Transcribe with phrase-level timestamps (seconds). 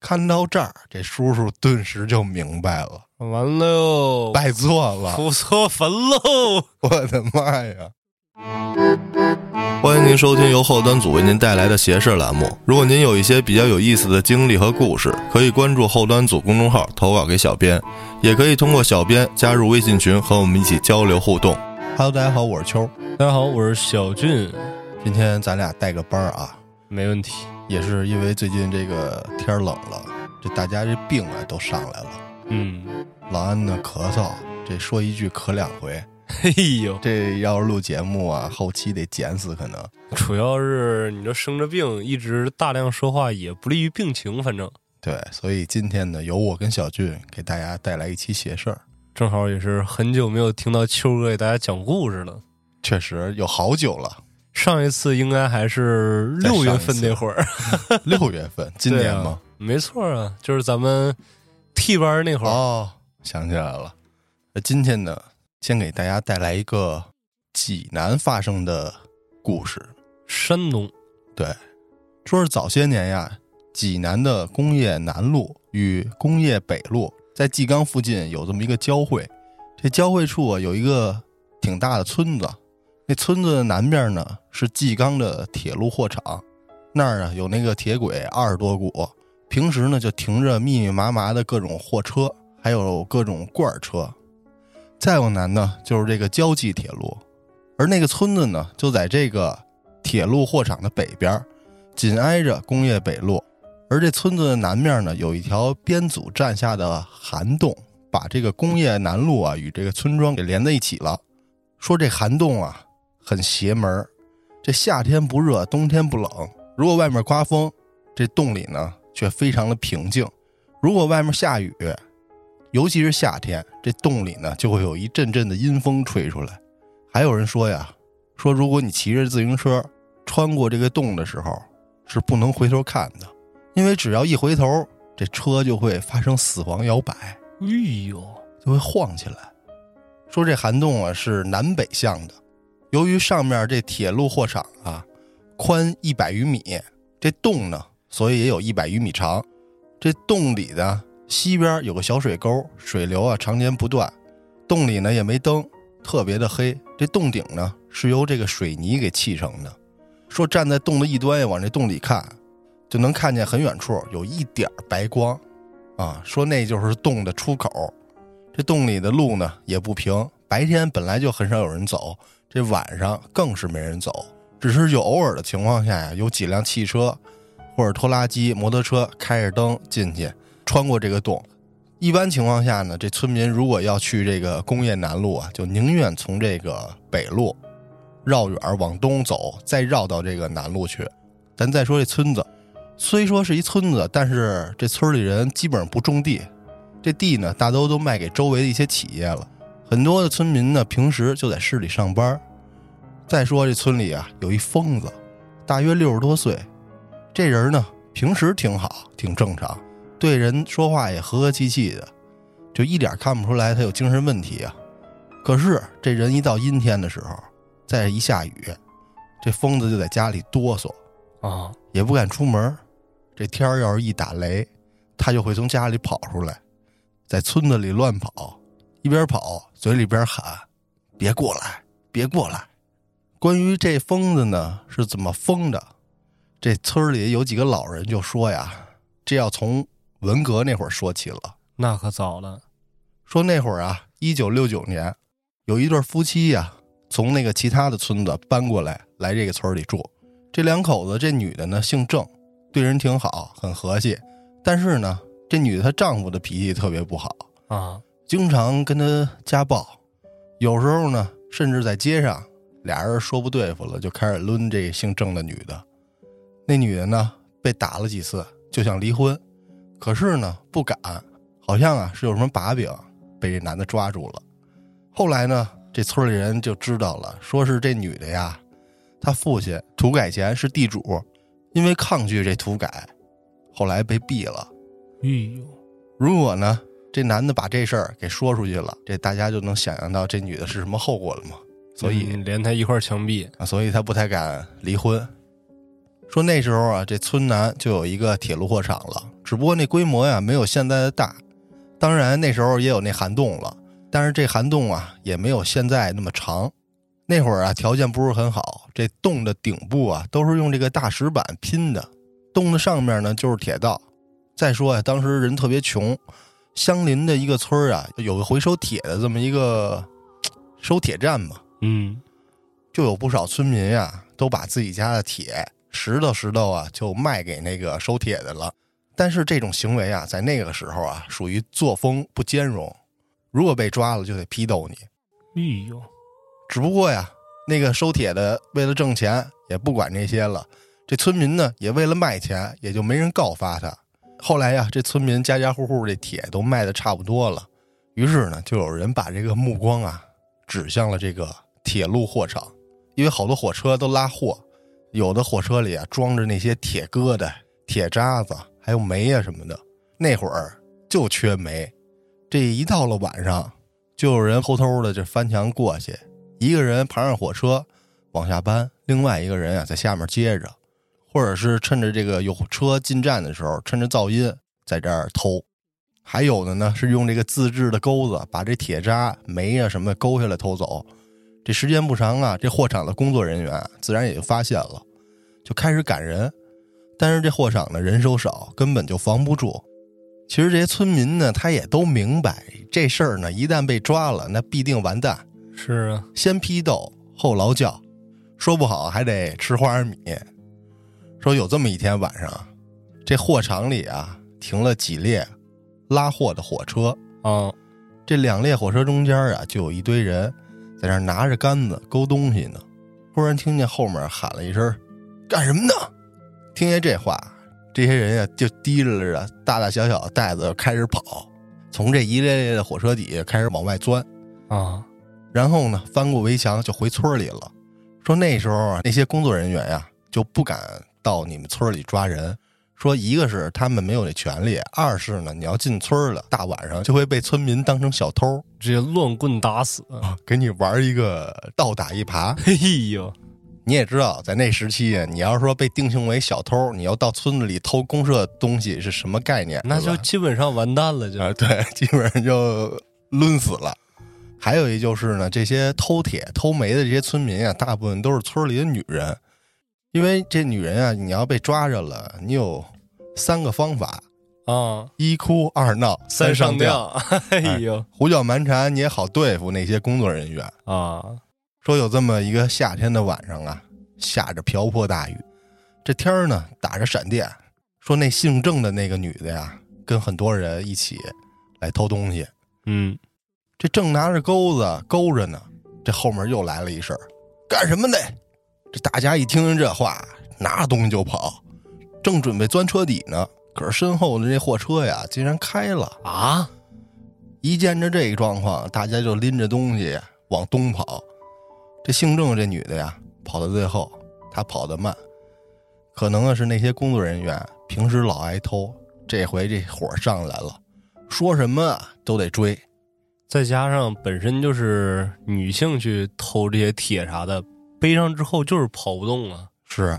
[0.00, 6.64] 看到这儿，这叔叔顿时就明白了，完了，拜错了，出错坟喽！
[6.80, 7.90] 我的妈呀！
[9.82, 12.50] 欢迎您收听由后端组为您带来的“斜视”栏目。
[12.64, 17.80] 如果您有一些比较有意思的经历和故事，可以关注后端组公众号投稿给小编，
[18.22, 21.54] 也可以通过小编加入微信群和我们一起交流互动。
[21.96, 22.88] Hello，大家好，我是秋。
[23.18, 24.50] 大家好，我是小俊。
[25.04, 26.56] 今天咱俩带个班儿啊，
[26.88, 27.32] 没问题。
[27.70, 30.04] 也是因为最近这个天冷了，
[30.42, 32.10] 这大家这病啊都上来了。
[32.48, 32.84] 嗯，
[33.30, 34.32] 老安呢咳嗽，
[34.66, 36.02] 这说一句咳两回。
[36.26, 39.80] 嘿呦，这要是录节目啊，后期得剪死可能。
[40.16, 44.68] 主要是你这生着病，一直大量说话也不利于病情，反正。
[45.00, 48.80] 对，所以今天呢，由我跟小俊给大家带来一期邪事儿。
[49.14, 52.36] 正好也是很久没有听到秋哥给大家讲故事了，
[52.82, 54.10] 确实有好久了。
[54.62, 57.42] 上一次应该还是六月份那会儿，
[58.04, 59.40] 六月份，今年吗？
[59.56, 61.16] 没错啊，就是咱们
[61.74, 62.50] 替班那会儿。
[62.50, 62.90] 哦，
[63.22, 63.94] 想起来了。
[64.52, 65.18] 那今天呢，
[65.62, 67.02] 先给大家带来一个
[67.54, 68.92] 济南发生的
[69.42, 69.80] 故事。
[70.26, 70.86] 山东，
[71.34, 71.48] 对，
[72.26, 73.38] 说是早些年呀，
[73.72, 79.26] 济南的工业南路与工业北路在济钢附近有这么一个交汇，
[79.82, 81.18] 这交汇处啊有一个
[81.62, 82.46] 挺大的村子。
[83.06, 86.42] 那村子的南边呢是纪纲的铁路货场，
[86.92, 89.08] 那儿啊有那个铁轨二十多股，
[89.48, 94.12] 平时呢就停着密密麻麻的各种货车，还有各种罐车。
[94.98, 97.16] 再往南呢就是这个胶济铁路，
[97.78, 99.58] 而那个村子呢就在这个
[100.02, 101.42] 铁路货场的北边，
[101.94, 103.42] 紧挨着工业北路。
[103.88, 107.76] 而这村子的南面呢有一条编组站下的涵洞，
[108.10, 111.18] 把这个工业南路啊与这个村庄给连在一起了。
[111.78, 112.84] 说这涵洞啊。
[113.22, 114.08] 很邪门儿
[114.70, 116.30] 这夏天不热，冬天不冷。
[116.76, 117.68] 如果外面刮风，
[118.14, 120.24] 这洞里呢却非常的平静。
[120.80, 121.74] 如果外面下雨，
[122.70, 126.56] 尤其是夏天，这洞里呢就会有一阵阵的阴风吹出来。
[127.12, 127.90] 还有人说呀，
[128.36, 129.84] 说如果你骑着自行车
[130.24, 131.60] 穿过这个洞的时候，
[132.06, 133.26] 是不能回头看的，
[133.74, 134.86] 因为只要一回头，
[135.16, 137.12] 这车就会发生死亡摇摆。
[137.12, 137.66] 哎
[138.08, 138.22] 呦，
[138.64, 139.34] 就会晃起来。
[140.30, 142.34] 说这涵洞啊是南北向的。
[142.90, 145.04] 由于上面这铁路货场啊，
[145.56, 146.60] 宽一百余米，
[147.20, 149.44] 这洞呢，所以也有一百余米长。
[150.00, 154.12] 这洞里的西边有个小水沟，水流啊常年不断。
[154.66, 155.64] 洞里呢也没灯，
[156.02, 156.76] 特别的黑。
[156.98, 159.72] 这洞顶呢是由这个水泥给砌成的。
[160.28, 162.24] 说站在洞的一端往这洞里看，
[162.88, 165.38] 就能看见很远处有一点白光，
[165.96, 167.94] 啊，说那就是洞的出口。
[168.52, 172.18] 这洞里的路呢也不平，白天本来就很少有人走。
[172.52, 174.26] 这晚上更是没人走，
[174.58, 177.16] 只是有偶尔的情况下呀，有几辆汽车
[177.76, 180.28] 或者拖拉机、摩托车开着灯进去，
[180.66, 181.40] 穿过这个洞。
[182.00, 187.56] 一般情况下呢，这村民如果要去这个工业南路啊，就宁愿从这个北路
[188.24, 191.08] 绕远往东走，再绕到这个南路去。
[191.56, 192.44] 咱再说这村子，
[192.96, 196.42] 虽说是一村子，但是这村里人基本上不种地，
[197.00, 199.46] 这地呢大都都卖给周围的一些企业了。
[199.90, 202.40] 很多的村民呢，平时就在市里上班。
[203.26, 205.12] 再说这村里啊，有一疯子，
[205.66, 206.56] 大约六十多岁。
[207.34, 209.76] 这人呢，平时挺好，挺正常，
[210.16, 212.06] 对人说话也和和气气的，
[212.72, 214.72] 就一点看不出来他有精神问题啊。
[215.44, 217.36] 可是这人一到阴天的时候，
[217.84, 218.72] 再一下雨，
[219.42, 220.88] 这疯子就在家里哆嗦
[221.40, 222.76] 啊，也不敢出门。
[223.34, 224.68] 这天要是一打雷，
[225.18, 226.60] 他就会从家里跑出来，
[227.26, 228.59] 在村子里乱跑。
[229.02, 230.44] 一边跑，嘴里边喊
[231.16, 232.66] ：“别过来，别过来！”
[233.38, 235.82] 关于这疯子呢是怎么疯的，
[236.60, 238.88] 这村里有几个老人就说呀
[239.24, 239.86] ：“这要从
[240.20, 242.60] 文革那会儿说起了。”那可早了。
[243.24, 245.14] 说那会儿啊，一九六九年，
[245.64, 246.74] 有一对夫妻呀，
[247.08, 250.04] 从那个其他的村子搬过来，来这个村里住。
[250.52, 252.26] 这两口子，这女的呢姓郑，
[252.70, 254.18] 对人挺好，很和气。
[254.62, 255.18] 但是呢，
[255.48, 257.34] 这女的她丈夫的脾气特别不好
[257.68, 257.98] 啊。
[258.30, 259.84] 经常跟他家暴，
[260.60, 262.40] 有时候呢，甚至在街上，
[262.84, 265.84] 俩人说不对付了，就开始抡这姓郑的女的。
[266.64, 269.36] 那女的呢，被打了几次，就想离婚，
[269.98, 270.96] 可是呢，不敢，
[271.66, 272.88] 好像啊是有什么把柄，
[273.40, 274.40] 被这男的抓住了。
[275.12, 278.56] 后来呢，这村里人就知道了，说是这女的呀，
[279.20, 281.02] 她父亲土改前是地主，
[281.72, 283.08] 因为抗拒这土改，
[283.74, 284.68] 后来被毙了。
[285.24, 285.64] 哎呦，
[286.16, 286.80] 如果呢？
[287.12, 291.56] 这男的把这事儿给说出去了，这大家就能想象到这女的是什么后果了吗？
[291.96, 293.66] 所以连他一块儿枪毙啊！
[293.66, 295.26] 所以他不太敢离婚。
[296.30, 301.34] 说那时候啊，这村南就有一个铁路货场了，只不过那规模呀没有现在的大。
[301.98, 303.76] 当然那时候也有那涵洞了，
[304.10, 306.70] 但是这涵洞啊也没有现在那么长。
[307.26, 312.08] 那会儿啊条件不是很好，这洞的顶部啊都是用这个大石板拼的，
[312.54, 314.00] 洞的上面呢就是铁道。
[314.56, 316.16] 再说呀，当时人特别穷，
[316.74, 320.04] 相邻的一个村儿啊有个回收铁的这么一个
[320.80, 322.20] 收铁站嘛，嗯，
[322.92, 328.72] 就有不少村民呀都把自己家的铁石头石头啊就卖给那个收铁的了。
[329.16, 332.94] 但是这种行为啊，在那个时候啊，属于作风不兼容，
[333.50, 334.96] 如果被抓了就得批斗你。
[335.56, 336.00] 哎呦，
[336.70, 337.28] 只不过呀，
[337.68, 340.64] 那个收铁的为了挣钱也不管这些了，
[341.06, 343.94] 这村民呢也为了卖钱，也就没人告发他。
[344.42, 347.66] 后来呀，这村民家家户户这铁都卖的差不多了，
[348.14, 350.22] 于是呢，就有人把这个目光啊
[350.66, 351.48] 指向了这个
[351.84, 352.66] 铁路货场，
[353.14, 354.58] 因为好多火车都拉货，
[355.12, 357.52] 有的火车里啊装着那些铁疙瘩、
[357.86, 358.54] 铁渣子。
[358.82, 359.78] 还有煤啊什么的，
[360.16, 360.74] 那会儿
[361.08, 361.88] 就缺煤。
[362.48, 363.70] 这一到了晚上，
[364.16, 366.18] 就有人偷偷的就翻墙过去，
[366.58, 367.84] 一个人爬上火车
[368.32, 370.68] 往下搬，另外一个人啊在下面接着，
[371.32, 374.52] 或者是趁着这个有车进站的时候，趁着噪音
[374.84, 375.62] 在这儿偷。
[376.22, 381.04] 还有的呢是用这个自制的钩子把这铁渣、煤啊什么勾下来偷走。
[381.64, 385.02] 这时间不长啊，这货场的工作人员自然也就发现了，
[385.64, 386.50] 就开始赶人。
[387.18, 389.82] 但是这货场呢人手少，根本就防不住。
[390.48, 395.38] 其实这些村民呢，他也都明白这事儿呢，一旦被抓了，那必定完蛋。
[395.76, 398.00] 是啊，先批斗后劳教，
[398.56, 400.16] 说不好还得吃花生米。
[401.40, 402.50] 说有这么一天晚上，
[403.24, 405.46] 这货场里啊停了几列
[406.08, 407.72] 拉货的火车啊，
[408.26, 410.52] 这两列火车中间啊就有一堆人
[411.00, 412.78] 在那拿着杆子勾东西呢。
[413.34, 414.94] 忽然听见后面喊了一声
[415.48, 415.94] ：“干什么呢？”
[416.74, 417.38] 听见这话，
[417.94, 421.48] 这些人呀就提着着大大小小的袋子开始跑，
[421.90, 424.22] 从这一列列的火车底下开始往外钻
[424.68, 425.02] 啊，
[425.52, 427.72] 然后呢翻过围墙就回村里了。
[428.26, 430.78] 说那时候啊，那些工作人员呀就不敢
[431.22, 432.56] 到你们村里抓人，
[432.96, 440.04] 说一个是他们没有这权利，二是呢你要进村了，大晚上就会被村民当成小偷，直接乱棍打死，
[440.46, 442.54] 给你玩一个倒打一耙。
[442.64, 442.72] 哎
[443.10, 443.32] 呦！
[443.84, 449.80] 你也知道，在那时期，你要是说被定性为小偷，你要到村子里偷公社东西是什么概念？
[449.84, 452.96] 那就基本上完蛋了，就对，基本上就
[453.30, 453.92] 抡死了。
[454.60, 459.34] 还有一就是呢，这些偷铁、偷煤的这些村民啊，大部分都是村里的女人，
[460.12, 462.84] 因为这女人啊，你要被抓着了，你有
[463.36, 464.20] 三个方法
[464.66, 467.06] 啊：一哭、二闹、三上吊。
[467.50, 471.24] 哎呦，胡搅蛮缠，你也好对付那些工作人员啊。
[471.80, 473.80] 说有这么一个夏天的晚上啊，
[474.18, 475.36] 下着瓢泼大雨，
[476.04, 477.48] 这天儿呢打着闪电。
[478.00, 481.16] 说那姓郑的那个女的呀，跟很多人一起
[481.80, 482.44] 来偷东西。
[482.86, 483.16] 嗯，
[483.78, 485.62] 这正拿着钩子勾着呢，
[486.04, 487.16] 这后面又来了一声
[487.70, 488.16] ：“干什么呢？”
[488.92, 490.24] 这大家一听这话，
[490.58, 491.62] 拿着东西就跑，
[492.22, 496.68] 正准备钻车底呢，可是身后的这货车呀，竟然开了啊！
[497.60, 501.22] 一见着这个状况，大家就拎着东西往东跑。
[502.02, 504.10] 这姓郑这女的呀，跑到最后，
[504.50, 505.14] 她跑得慢，
[506.16, 508.92] 可能啊是那些工作人员平时老挨偷，
[509.28, 510.74] 这回这火上来了，
[511.28, 512.76] 说什么都得追，
[513.48, 517.62] 再加上本身就是女性去偷这些铁啥的，
[518.00, 519.68] 背上之后就是跑不动了。
[519.84, 520.18] 是，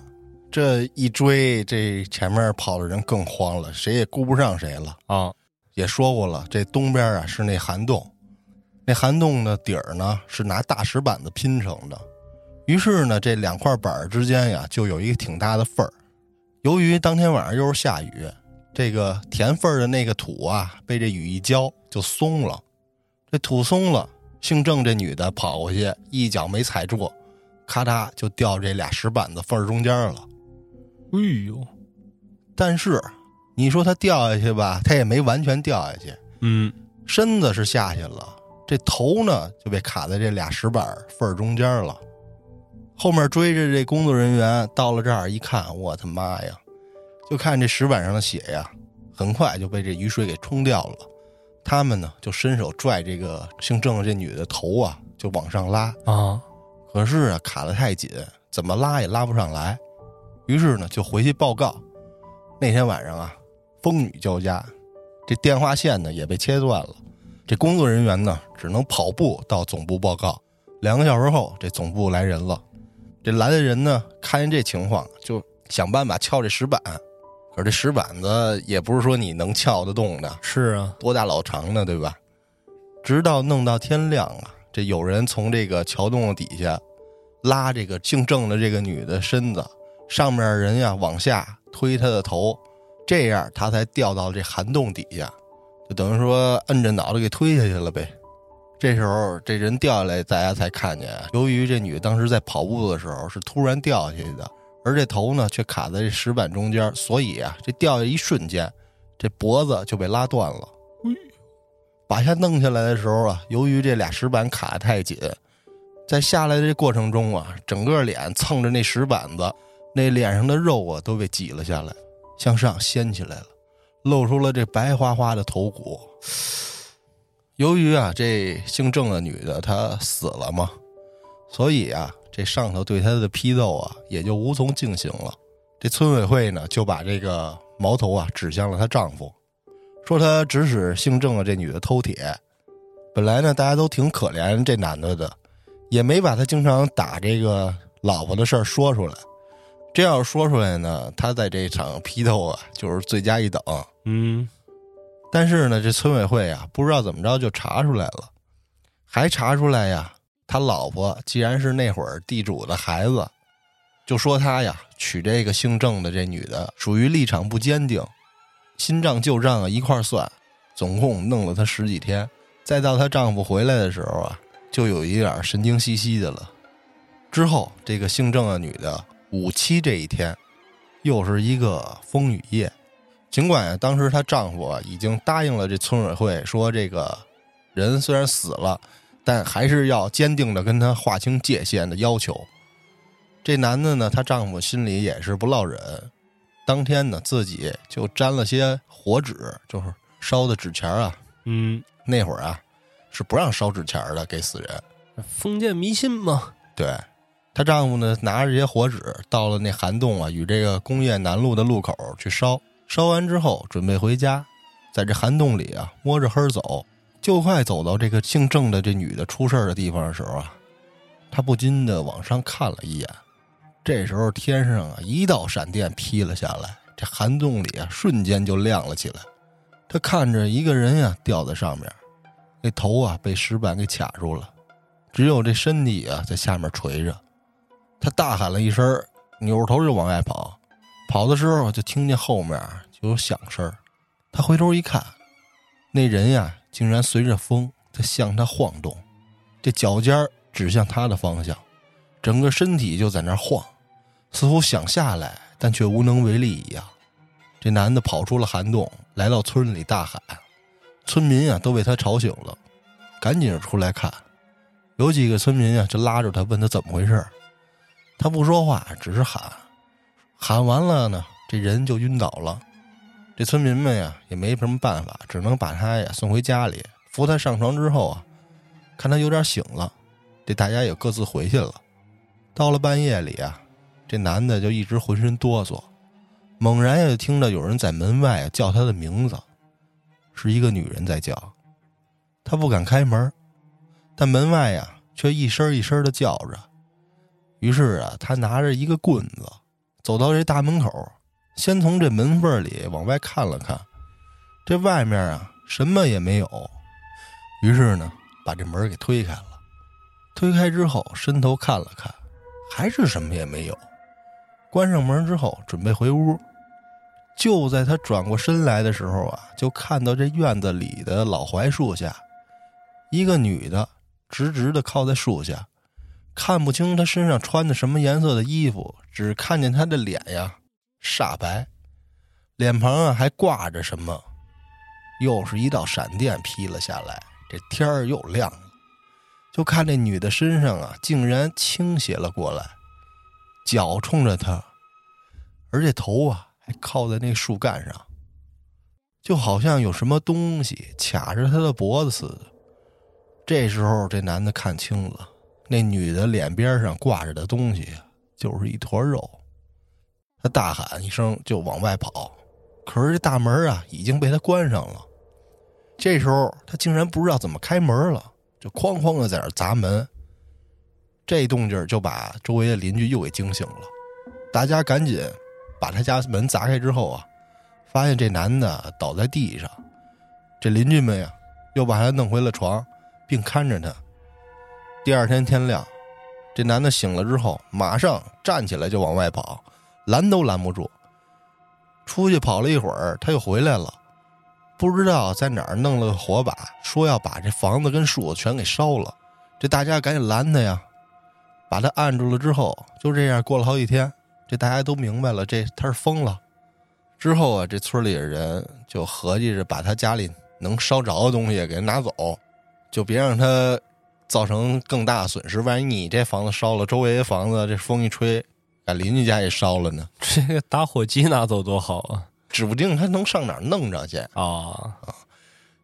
[0.51, 5.31] 这一追，这前面跑的人更慌了，谁也顾不上谁了啊！
[5.73, 8.05] 也说过了，这东边啊是那涵洞。
[8.85, 11.99] 那涵洞的底儿呢是拿大石板子拼成的，
[12.67, 15.93] 于是呢这两块板儿之间呀就有一个挺大的缝儿。
[16.63, 18.27] 由于当天晚上又是下雨，
[18.73, 22.59] 这个填缝儿的那个土啊被这雨一浇就松了。
[23.31, 24.09] 这土松了，
[24.41, 27.09] 姓郑这女的跑过去一脚没踩住，
[27.71, 30.27] 咔嚓就掉这俩石板子缝儿中间了。
[31.13, 31.65] 哎呦！
[32.53, 33.01] 但是
[33.55, 36.13] 你说它掉下去吧，它也没完全掉下去。
[36.41, 36.71] 嗯，
[37.05, 38.35] 身子是下去了。
[38.67, 40.85] 这头呢就被卡在这俩石板
[41.17, 41.97] 缝中间了，
[42.97, 46.57] 后面追着这工作人员到了这儿一看，我他妈呀！
[47.29, 48.69] 就看这石板上的血呀，
[49.15, 50.97] 很快就被这雨水给冲掉了。
[51.63, 56.41] 他们呢就伸手拽这个姓郑的这女的头啊，就往上拉啊，
[56.93, 58.09] 可是啊卡的太紧，
[58.51, 59.77] 怎么拉也拉不上来。
[60.47, 61.75] 于是呢就回去报告。
[62.59, 63.33] 那天晚上啊，
[63.81, 64.63] 风雨交加，
[65.25, 66.89] 这电话线呢也被切断了。
[67.47, 70.39] 这工作人员呢，只能跑步到总部报告。
[70.81, 72.61] 两个小时后，这总部来人了。
[73.23, 76.81] 这来的人呢，看见这情况，就想办法撬这石板。
[77.53, 82.15] 可是这石板子也不是说你能撬得动的，是啊，多大老长呢，对吧？
[83.03, 86.79] 直到弄到天亮啊，这有人从这个桥洞底下
[87.43, 89.65] 拉这个姓郑的这个女的身子，
[90.07, 92.57] 上面人呀往下推她的头，
[93.05, 95.31] 这样她才掉到这涵洞底下，
[95.89, 98.11] 就等于说摁着脑袋给推下去了呗。
[98.79, 104.49] 这时候这人掉下来，大家才看见，由于这女的当时在跑步的时候是突然掉下去的，
[104.83, 108.71] 而这头呢却卡在这石板中间，所以啊，这掉下一瞬间，
[109.19, 110.67] 这脖子就被拉断了。
[112.11, 115.17] 把下弄下来的时候啊，由于这俩石板卡太紧，
[116.05, 119.49] 在下来的这过程中啊，整个脸蹭着那石板子，
[119.95, 121.93] 那脸上的肉啊都被挤了下来，
[122.37, 123.45] 向上掀起来了，
[124.03, 125.97] 露出了这白花花的头骨。
[127.55, 130.69] 由于啊，这姓郑的女的她死了嘛，
[131.49, 135.33] 所以啊，这上头对她的批斗啊也就无从进行了。
[135.79, 139.33] 这村委会呢就把这个矛头啊指向了她丈夫。
[140.05, 142.35] 说他指使姓郑的这女的偷铁，
[143.13, 145.31] 本来呢大家都挺可怜这男的的，
[145.89, 149.13] 也没把他经常打这个老婆的事儿说出来。
[149.93, 153.61] 这要说出来呢，他在这场批斗啊就是罪加一等。
[154.05, 154.47] 嗯，
[155.31, 158.29] 但是呢，这村委会啊不知道怎么着就查出来了，
[159.05, 160.13] 还查出来呀，
[160.47, 163.27] 他老婆既然是那会儿地主的孩子，
[164.05, 168.01] 就说他呀娶这个姓郑的这女的属于立场不坚定。
[168.81, 170.27] 新账旧账啊一块算，
[170.73, 172.27] 总共弄了她十几天。
[172.63, 174.39] 再到她丈夫回来的时候啊，
[174.71, 176.49] 就有一点神经兮兮的了。
[177.31, 180.35] 之后，这个姓郑的女的五七这一天，
[181.03, 182.73] 又是一个风雨夜。
[183.29, 187.15] 尽管当时她丈夫已经答应了这村委会，说这个
[187.75, 188.81] 人虽然死了，
[189.23, 192.35] 但还是要坚定的跟她划清界限的要求。
[193.43, 195.79] 这男的呢，她丈夫心里也是不落忍。
[196.71, 199.35] 当天呢，自己就沾了些火纸，
[199.67, 201.13] 就是烧的纸钱啊。
[201.43, 202.57] 嗯，那会儿啊，
[203.11, 204.81] 是不让烧纸钱的，给死人。
[205.27, 206.53] 封建迷信嘛。
[206.73, 206.97] 对，
[207.53, 212.57] 她丈夫呢，拿着这些火纸，到了那涵洞啊，与这个工业南路的路口去烧。
[212.87, 214.45] 烧完之后，准备回家，
[214.93, 216.85] 在这涵洞里啊，摸着黑走。
[217.21, 220.53] 就快走到这个姓郑的这女的出事的地方的时候啊，
[221.29, 223.09] 他不禁的往上看了一眼。
[223.83, 229.21] 这时候天上啊一道闪电劈了下来，这涵洞里啊瞬间就亮了起来。
[229.89, 231.91] 他看着一个人呀吊在上面，
[232.61, 234.49] 那头啊被石板给卡住了，
[235.11, 237.19] 只有这身体啊在下面垂着。
[237.99, 239.03] 他大喊了一声，
[239.39, 240.57] 扭头就往外跑。
[241.09, 242.57] 跑的时候就听见后面
[242.91, 243.69] 就有响声
[244.31, 245.03] 他回头一看，
[245.91, 248.95] 那人呀竟然随着风在向他晃动，
[249.61, 251.57] 这脚尖指向他的方向。
[252.21, 253.65] 整个身体就在那晃，
[254.31, 256.83] 似乎想下来，但却无能为力一样。
[257.59, 260.21] 这男的跑出了涵洞，来到村里大喊，
[261.05, 262.57] 村民啊都被他吵醒了，
[263.21, 264.11] 赶紧出来看。
[264.97, 267.25] 有几个村民啊就拉着他问他怎么回事
[268.17, 269.51] 他不说话，只是喊。
[270.37, 272.59] 喊完了呢，这人就晕倒了。
[273.35, 278.23] 这村民们呀也没什么办法，只能把他呀送回家里，扶他上床之后啊，
[278.97, 279.91] 看他有点醒了，
[280.45, 281.73] 这大家也各自回去了。
[282.53, 283.59] 到了半夜里啊，
[284.11, 285.81] 这男的就一直浑身哆嗦，
[286.57, 289.39] 猛然就听到有人在门外叫他的名字，
[290.33, 291.33] 是一个女人在叫，
[292.43, 293.31] 他不敢开门，
[294.13, 296.59] 但门外呀却一声一声的叫着。
[297.61, 299.49] 于是啊，他拿着一个棍子，
[300.03, 301.09] 走到这大门口，
[301.55, 303.79] 先从这门缝里往外看了看，
[304.65, 306.69] 这外面啊什么也没有，
[307.63, 308.11] 于是呢，
[308.45, 309.45] 把这门给推开了。
[310.35, 312.13] 推开之后，伸头看了看。
[312.73, 313.77] 还是什么也没有。
[314.71, 316.39] 关上门之后，准备回屋。
[317.37, 322.15] 就在他转过身来的时候啊，就看到这院子里的老槐树下，
[323.11, 323.87] 一个女的
[324.29, 325.67] 直直的靠在树下，
[326.35, 330.55] 看不清她身上穿的什么颜色的衣服，只看见她的脸呀，
[331.01, 331.67] 煞白，
[332.57, 334.23] 脸庞啊还挂着什么。
[335.21, 338.59] 又是一道闪电劈了下来，这天儿又亮了。
[339.53, 342.69] 就看这女的身上啊，竟然倾斜了过来，
[343.65, 344.63] 脚冲着他，
[345.69, 348.05] 而且头啊还靠在那树干上，
[349.21, 352.41] 就好像有什么东西卡着他的脖子似的。
[353.45, 355.29] 这时候，这男的看清了，
[355.67, 357.87] 那女的脸边上挂着的东西
[358.37, 359.29] 就是一坨肉。
[360.41, 362.35] 他大喊一声就往外跑，
[362.85, 365.01] 可是这大门啊已经被他关上了。
[365.97, 368.31] 这时候，他竟然不知道怎么开门了。
[368.59, 370.07] 就哐哐的在那砸门，
[371.31, 373.87] 这动静就把周围的邻居又给惊醒了。
[374.51, 375.25] 大家赶紧
[375.79, 377.25] 把他家门砸开之后啊，
[377.85, 379.71] 发现这男的倒在地上，
[380.59, 381.31] 这邻居们呀
[381.73, 382.85] 又把他弄回了床，
[383.29, 383.95] 并看着他。
[385.05, 385.87] 第二天天亮，
[386.53, 389.63] 这男的醒了之后，马上站起来就往外跑，
[390.07, 390.91] 拦都拦不住。
[392.05, 393.89] 出去跑了一会儿，他又回来了，
[394.77, 399.15] 不知道在哪儿弄了个火把，说要把这房子跟树全给烧了。
[399.57, 400.81] 这大家赶紧拦他呀，
[401.71, 404.11] 把他按住了之后，就这样过了好几天。
[404.45, 406.37] 这大家都明白了，这他是疯了。
[407.17, 412.11] 之后啊，这村里的人就合计着把他家里能烧着的东西给他拿走，
[412.91, 413.79] 就别让他
[414.27, 415.61] 造成更大损失。
[415.61, 418.45] 万一你这房子烧了，周围的房子这风一吹，
[418.83, 420.09] 把邻居家也烧了呢？
[420.19, 422.27] 这个打火机拿走多好啊！
[422.49, 424.97] 指不定他能上哪儿弄着去啊！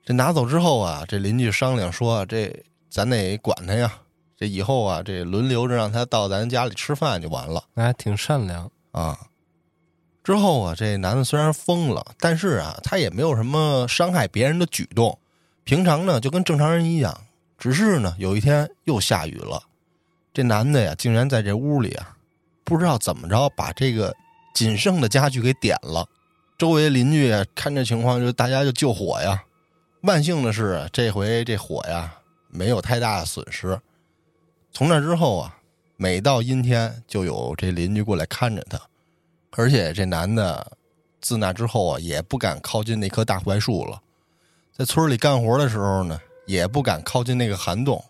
[0.03, 2.53] 这拿走之后啊，这邻居商量说：“这
[2.89, 3.93] 咱得管他呀。”
[4.37, 7.63] 这以后啊，这轮流着让他到咱家里吃饭就完了。
[7.73, 9.17] 那还挺善良啊。
[10.23, 15.17] 之后啊，这男的虽然疯了，但是啊，他也没有什么伤害别人的举动。
[15.63, 17.19] 平常呢，就跟正常人一样。
[17.57, 19.63] 只是呢，有一天又下雨了，
[20.31, 22.15] 这男的呀，竟然在这屋里啊，
[22.63, 24.13] 不知道怎么着把这个
[24.53, 26.07] 仅剩的家具给点了。
[26.59, 29.43] 周围邻居看这情况，就大家就救火呀。
[30.01, 32.13] 万幸的是，这回这火呀
[32.49, 33.79] 没有太大的损失。
[34.77, 35.57] 从那之后啊，
[35.95, 38.79] 每到阴天就有这邻居过来看着他，
[39.53, 40.77] 而且这男的
[41.19, 43.99] 自那之后啊，也不敢靠近那棵大槐树了。
[44.71, 48.05] 在村里干活的时候呢，也不敢靠近那个涵洞。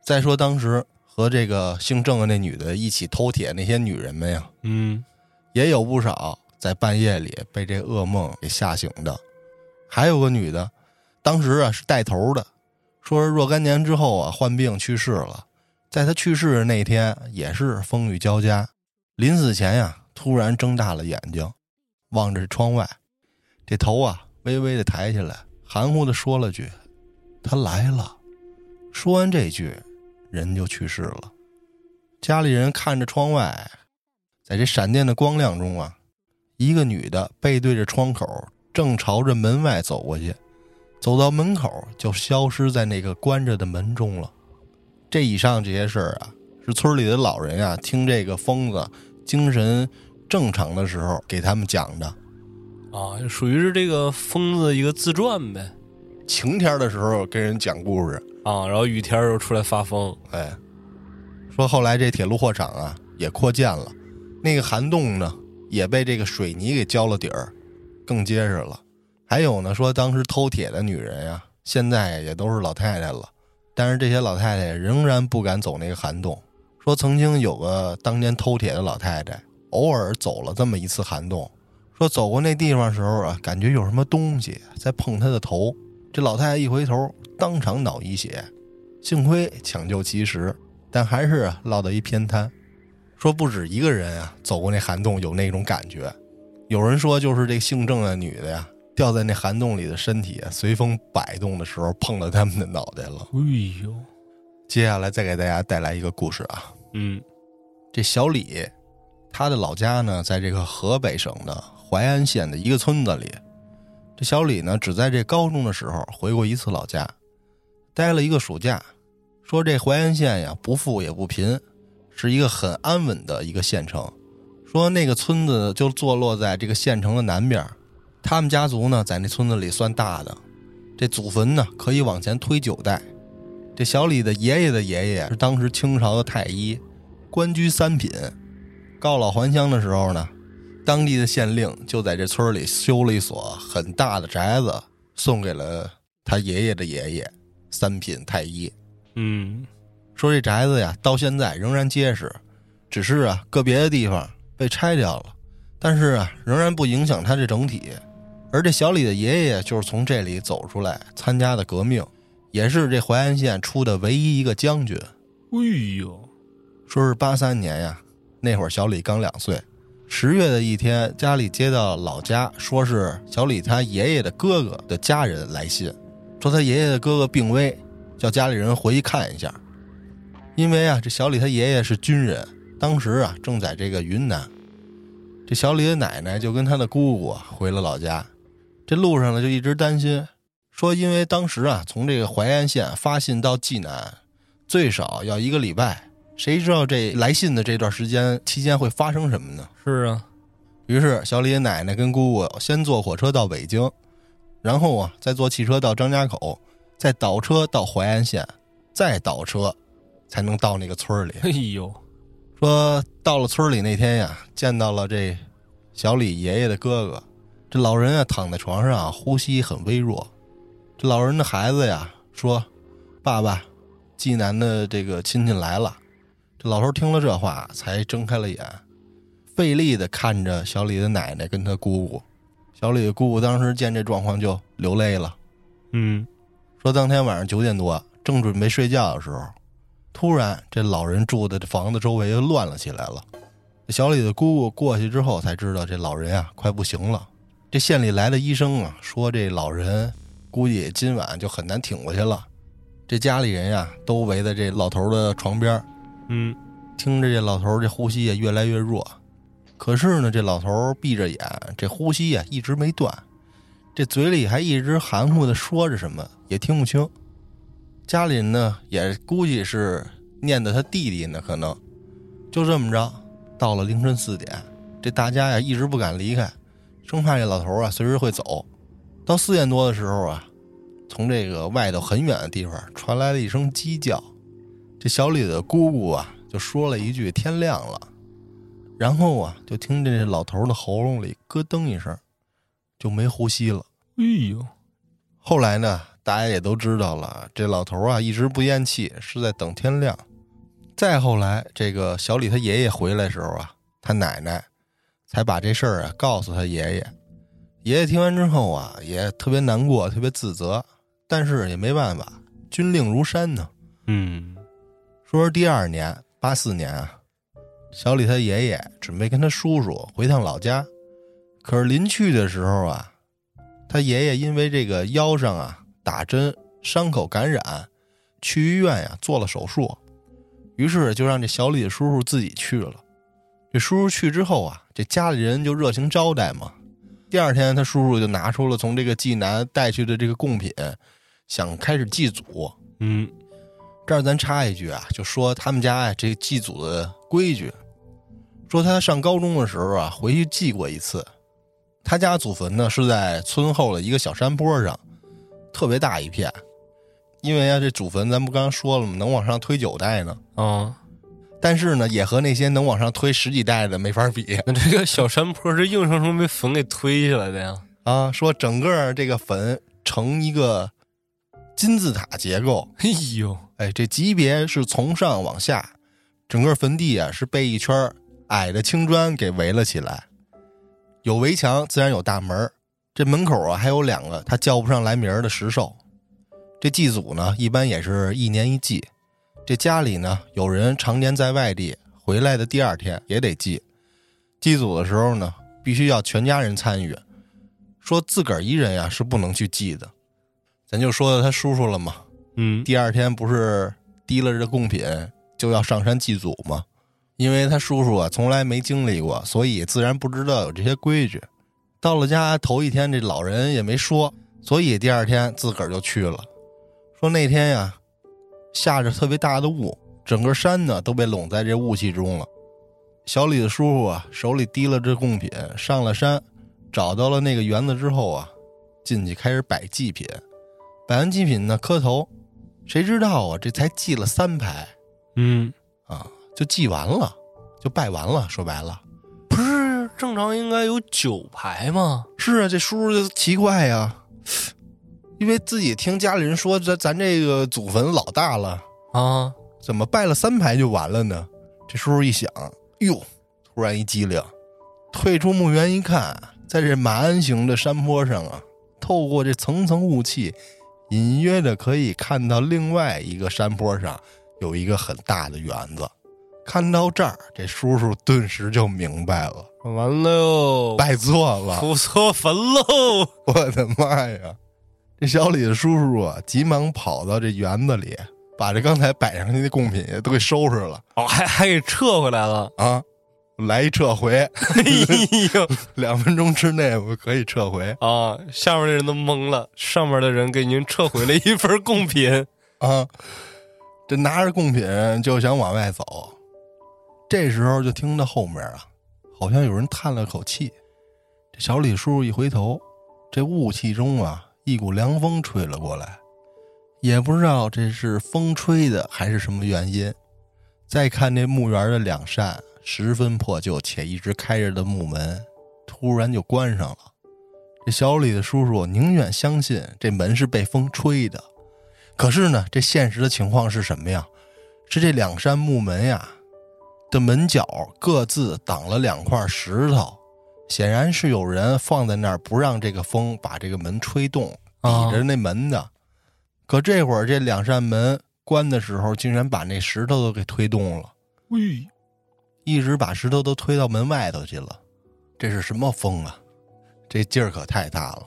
[0.00, 5.04] 再说当时和这个姓郑的那女的一起偷铁那些女人们呀，嗯，
[5.54, 9.18] 也有不少在半夜里被这噩梦给吓醒的。
[9.88, 10.70] 还有个女的，
[11.20, 12.46] 当时啊是带头的，
[13.02, 15.42] 说是若干年之后啊患病去世了。
[15.90, 18.68] 在他去世的那天，也是风雨交加。
[19.16, 21.50] 临死前呀，突然睁大了眼睛，
[22.10, 22.88] 望着窗外，
[23.64, 26.70] 这头啊微微的抬起来，含糊的说了句
[27.42, 28.16] ：“他来了。”
[28.92, 29.74] 说完这句，
[30.30, 31.32] 人就去世了。
[32.20, 33.70] 家里人看着窗外，
[34.42, 35.96] 在这闪电的光亮中啊，
[36.56, 40.34] 一个女的背对着窗口，正朝着门外走过去，
[41.00, 44.32] 走到门口就消失在那个关着的门中了。
[45.08, 46.28] 这以上这些事儿啊，
[46.66, 48.86] 是村里的老人啊，听这个疯子
[49.24, 49.88] 精神
[50.28, 52.06] 正常的时候给他们讲的，
[52.92, 55.72] 啊，属于是这个疯子一个自传呗。
[56.26, 60.14] 晴天的时候跟人讲故事啊，然后雨天又出来发疯。
[60.32, 60.52] 哎，
[61.54, 63.90] 说后来这铁路货场啊也扩建了，
[64.42, 65.32] 那个涵洞呢
[65.70, 67.52] 也被这个水泥给浇了底儿，
[68.04, 68.80] 更结实了。
[69.24, 73.28] 还有呢，说当时偷铁的女人呀，现在也都是老太太了。
[73.78, 76.42] 但是这些老太太仍然不敢走那个涵洞，
[76.82, 81.50] 说曾经有个当年偷铁的老太太，偶尔走了这么一次涵洞，
[81.98, 85.76] 说走过那地方时候啊，感觉有什么东西在碰她的头，
[86.10, 88.42] 这老太太一回头，当场脑溢血，
[89.02, 90.56] 幸亏抢救及时，
[90.90, 92.50] 但还是落到一偏瘫。
[93.18, 96.10] 说不止一个人啊，走过那涵洞有那种感觉，
[96.68, 98.66] 有人说就是这姓郑的女的呀。
[98.96, 103.28] 掉在那涵洞里的身体随风摆动的时候，碰到他们的脑袋了。
[103.34, 103.94] 哎呦！
[104.66, 106.72] 接下来再给大家带来一个故事啊。
[106.94, 107.22] 嗯，
[107.92, 108.66] 这小李，
[109.30, 113.30] 他的老家呢，在这个河北省的淮安县的一个村子里。
[114.16, 117.06] 这小李呢，只在这高中的时候回过一次老家，
[117.92, 118.82] 待了一个暑假。
[119.42, 121.60] 说这淮安县呀，不富也不贫，
[122.10, 124.10] 是一个很安稳的一个县城。
[124.66, 127.64] 说那个村子就坐落在这个县城的南边。
[128.28, 130.36] 他们家族呢，在那村子里算大的，
[130.98, 133.00] 这祖坟呢可以往前推九代。
[133.76, 136.76] 这小李的爷爷的爷爷是当时清朝的太医，
[137.30, 138.10] 官居三品。
[138.98, 140.28] 告老还乡的时候呢，
[140.84, 144.74] 当地的县令就在这村里修了一所很大的宅子，
[145.14, 145.88] 送给了
[146.24, 147.32] 他爷爷的爷爷，
[147.70, 148.72] 三品太医。
[149.14, 149.64] 嗯，
[150.16, 152.34] 说这宅子呀，到现在仍然结实，
[152.90, 155.26] 只是啊，个别的地方被拆掉了，
[155.78, 157.92] 但是啊，仍然不影响它这整体。
[158.52, 162.04] 而这小李的爷爷就是从这里走出来参加的革命，
[162.52, 164.96] 也是这淮安县出的唯一一个将军。
[165.50, 166.28] 哎呦，
[166.86, 168.00] 说是八三年呀，
[168.40, 169.60] 那会儿小李刚两岁。
[170.08, 175.92] 十月的一天，家里接到老家，说是小李他爷爷的哥哥的家人来信，
[176.40, 177.76] 说他爷爷的哥哥病危，
[178.16, 179.52] 叫家里人回去看一下。
[180.54, 182.46] 因为啊，这小李他爷爷是军人，
[182.78, 184.48] 当时啊正在这个云南。
[185.46, 188.24] 这小李的奶奶就跟他的姑姑回了老家。
[188.86, 190.26] 这路上呢，就一直担心，
[190.70, 194.18] 说因为当时啊，从这个淮安县发信到济南，
[194.68, 199.68] 最少要一个礼拜，谁知道这来信的这段时间期间会发生什么呢？
[199.84, 200.24] 是啊，
[200.86, 203.90] 于是小李奶奶跟姑姑先坐火车到北京，
[204.62, 206.60] 然后啊再坐汽车到张家口，
[206.96, 208.46] 再倒车到淮安县，
[208.92, 209.74] 再倒车
[210.28, 211.32] 才能到那个村里。
[211.42, 211.92] 哎呦，
[212.60, 215.36] 说到了村里那天呀，见到了这
[215.92, 217.22] 小李爷爷的哥哥，
[217.68, 220.26] 这老人啊躺在床上，啊呼吸很微弱。
[220.96, 222.64] 这老人的孩子呀说
[223.22, 223.62] ：“爸爸，
[224.16, 225.96] 济南的这个亲戚来了。”
[226.58, 228.64] 这老头听了这话，才睁开了眼，
[229.54, 232.22] 费力的看着小李的奶奶跟他姑姑。
[232.72, 235.34] 小李的姑姑当时见这状况就流泪了，
[235.92, 236.26] 嗯，
[236.80, 239.42] 说当天晚上九点多，正准备睡觉的时候，
[240.12, 243.22] 突然这老人住的这房子周围又乱了起来了。
[243.88, 247.28] 小李的姑姑过去之后才知道，这老人啊快不行了。
[247.76, 250.10] 这县里来的医生啊说，这老人
[250.50, 252.42] 估计今晚就很难挺过去了。
[253.06, 255.84] 这家里人呀都围在这老头的床边，
[256.30, 256.56] 嗯，
[256.96, 259.06] 听着这老头这呼吸也越来越弱。
[259.76, 261.38] 可是呢，这老头闭着眼，
[261.76, 263.14] 这呼吸呀一直没断，
[263.94, 267.06] 这嘴里还一直含糊的说着什么，也听不清。
[268.06, 270.02] 家里人呢也估计是
[270.40, 271.78] 念的他弟弟呢，可能
[272.50, 273.12] 就这么着。
[273.58, 274.50] 到了凌晨四点，
[275.02, 276.50] 这大家呀一直不敢离开，
[277.06, 278.66] 生怕这老头啊随时会走。
[279.24, 280.44] 到四点多的时候啊，
[281.08, 284.22] 从这个外头很远的地方传来了一声鸡叫。
[284.98, 288.00] 这小李的姑姑啊就说了一句“天亮了”，
[288.98, 292.16] 然后啊就听见这老头的喉咙里咯噔一声，
[292.98, 293.84] 就没呼吸了。
[294.16, 294.66] 哎呦，
[295.38, 300.18] 后来呢，大家也都知道了，这老头啊一直不咽气，是在等天亮。
[300.96, 304.64] 再后来，这个小李他爷爷回来的时候啊，他奶奶
[305.36, 307.06] 才把这事儿啊告诉他爷爷。
[307.82, 310.82] 爷爷听完之后啊，也特别难过，特别自责，
[311.28, 313.68] 但是也没办法，军令如山呢。
[314.06, 314.56] 嗯，
[315.26, 317.18] 说是第二年，八四年啊，
[317.92, 320.86] 小李他爷爷准备跟他叔叔回趟老家，
[321.62, 323.12] 可是临去的时候啊，
[323.90, 327.62] 他爷爷因为这个腰上啊打针，伤口感染，
[328.40, 329.98] 去医院呀做了手术，
[330.76, 332.94] 于是就让这小李的叔叔自己去了。
[333.76, 336.72] 这叔叔去之后啊，这家里人就热情招待嘛。
[337.28, 340.72] 第二天，他叔叔就拿出了从这个济南带去的这个贡品，
[341.46, 342.72] 想开始祭祖。
[343.00, 343.30] 嗯，
[344.06, 347.70] 这儿咱插一句啊，就说他们家呀这祭祖的规矩，
[348.70, 351.22] 说他上高中的时候啊回去祭过一次，
[352.02, 354.98] 他家祖坟呢是在村后的一个小山坡上，
[355.70, 356.50] 特别大一片，
[357.42, 360.96] 因为啊这祖坟咱不刚刚说了吗，能往上推九代呢，啊，
[361.60, 367.82] 但是呢也和那些能往上推十几代的没法比那这个小山坡是硬生生被坟给推下来的呀？
[368.04, 370.90] 啊，说整个这个坟呈一个
[371.74, 375.90] 金字塔结构，哎呦，哎，这级别是从上往下，
[376.48, 378.12] 整个坟地啊是被一圈
[378.48, 380.24] 矮的青砖给围了起来，
[381.22, 382.70] 有围墙，自然有大门
[383.12, 385.96] 这门口啊还有两个他叫不上来名儿的石兽。
[386.80, 389.02] 这祭祖呢，一般也是一年一祭。
[389.66, 393.82] 这家里呢，有人常年在外地，回来的第二天也得祭。
[394.60, 395.52] 祭祖的时候呢，
[395.82, 397.16] 必须要全家人参与，
[397.98, 400.08] 说自个儿一人呀是不能去祭的。
[400.88, 402.14] 咱就说他叔叔了嘛，
[402.54, 403.92] 嗯，第二天不是
[404.24, 405.04] 提了这贡品
[405.58, 406.84] 就要上山祭祖吗？
[407.36, 411.42] 因为他叔叔啊从来没经历过，所以自然不知道有这些规矩。
[412.00, 416.38] 到了家头一天，这老人也没说，所以第二天自个儿就去了。
[417.18, 417.92] 说那天呀，
[418.76, 422.46] 下着特别大的雾，整个山呢都被拢在这雾气中了。
[423.24, 426.42] 小李的叔叔啊手里提了这贡品，上了山，
[426.92, 428.48] 找到了那个园子之后啊，
[429.02, 430.28] 进去开始摆祭品。
[431.08, 432.28] 摆完祭品呢，磕头，
[432.84, 434.86] 谁知道啊，这才祭了三排
[435.36, 435.72] 嗯，
[436.06, 437.34] 啊，就祭完了，
[437.80, 438.46] 就拜完了。
[438.50, 439.00] 说白了，
[439.48, 442.26] 不是正常应该有九排吗？
[442.36, 444.24] 是啊，这叔叔就奇怪呀，
[445.38, 451.46] 因为自己听家里人说，咱咱这个祖坟老大了，啊，怎么拜了三排就完了呢？
[451.86, 452.50] 这叔叔一想，
[453.00, 453.22] 哟，
[453.62, 454.42] 突然一激灵，
[455.12, 458.60] 退出墓园一看，在这马鞍形的山坡上啊，
[458.98, 460.54] 透过这层层雾气，
[461.10, 464.18] 隐约的可以看到另外一个山坡上
[464.60, 466.08] 有一个很大的园子。
[466.64, 473.28] 看到这儿，这叔叔顿时就明白了，完了哟，拜错了，出错坟喽！
[473.46, 474.56] 我的妈呀！
[475.18, 478.16] 这小李的叔叔啊，急忙跑到这园子里，
[478.58, 482.70] 把这刚才摆上去的贡品都给收拾了哦，还还给撤回来了。
[482.76, 483.02] 啊！
[483.66, 484.82] 来一撤回，哎
[485.54, 488.38] 呦 两分钟之内我可以撤回啊！
[488.52, 492.46] 下面的人都懵了，上面的人给您撤回了一份贡品。
[492.80, 493.08] 啊！
[494.06, 494.86] 这拿着贡品
[495.22, 496.04] 就想往外走，
[497.30, 498.84] 这时候就听到后面啊，
[499.40, 500.70] 好像有人叹了口气。
[501.50, 502.78] 这小李叔叔一回头，
[503.32, 506.18] 这雾气中啊，一股凉风吹了过来，
[507.00, 510.12] 也不知道这是风吹的还是什么原因。
[510.88, 515.40] 再看这墓园的两扇十分破旧且一直开着的木门，
[515.86, 516.98] 突然就关上了。
[517.84, 521.40] 这小李的叔叔宁愿相信这门是被风吹的，
[522.16, 524.26] 可是呢，这现实的情况是什么呀？
[524.88, 526.28] 是这两扇木门呀
[527.12, 527.64] 的门角
[528.00, 530.18] 各自挡了两块石头，
[530.68, 534.48] 显然是有人放在那儿不让这个风把这个门吹动，
[534.82, 535.90] 抵着那门的。
[536.66, 538.18] 可这会儿这两扇门。
[538.44, 541.12] 关的时候，竟然把那石头都给推动了，
[541.48, 541.84] 喂，
[542.62, 544.68] 一直把石头都推到门外头去了。
[545.36, 546.38] 这是什么风啊？
[547.08, 548.22] 这劲儿可太大了。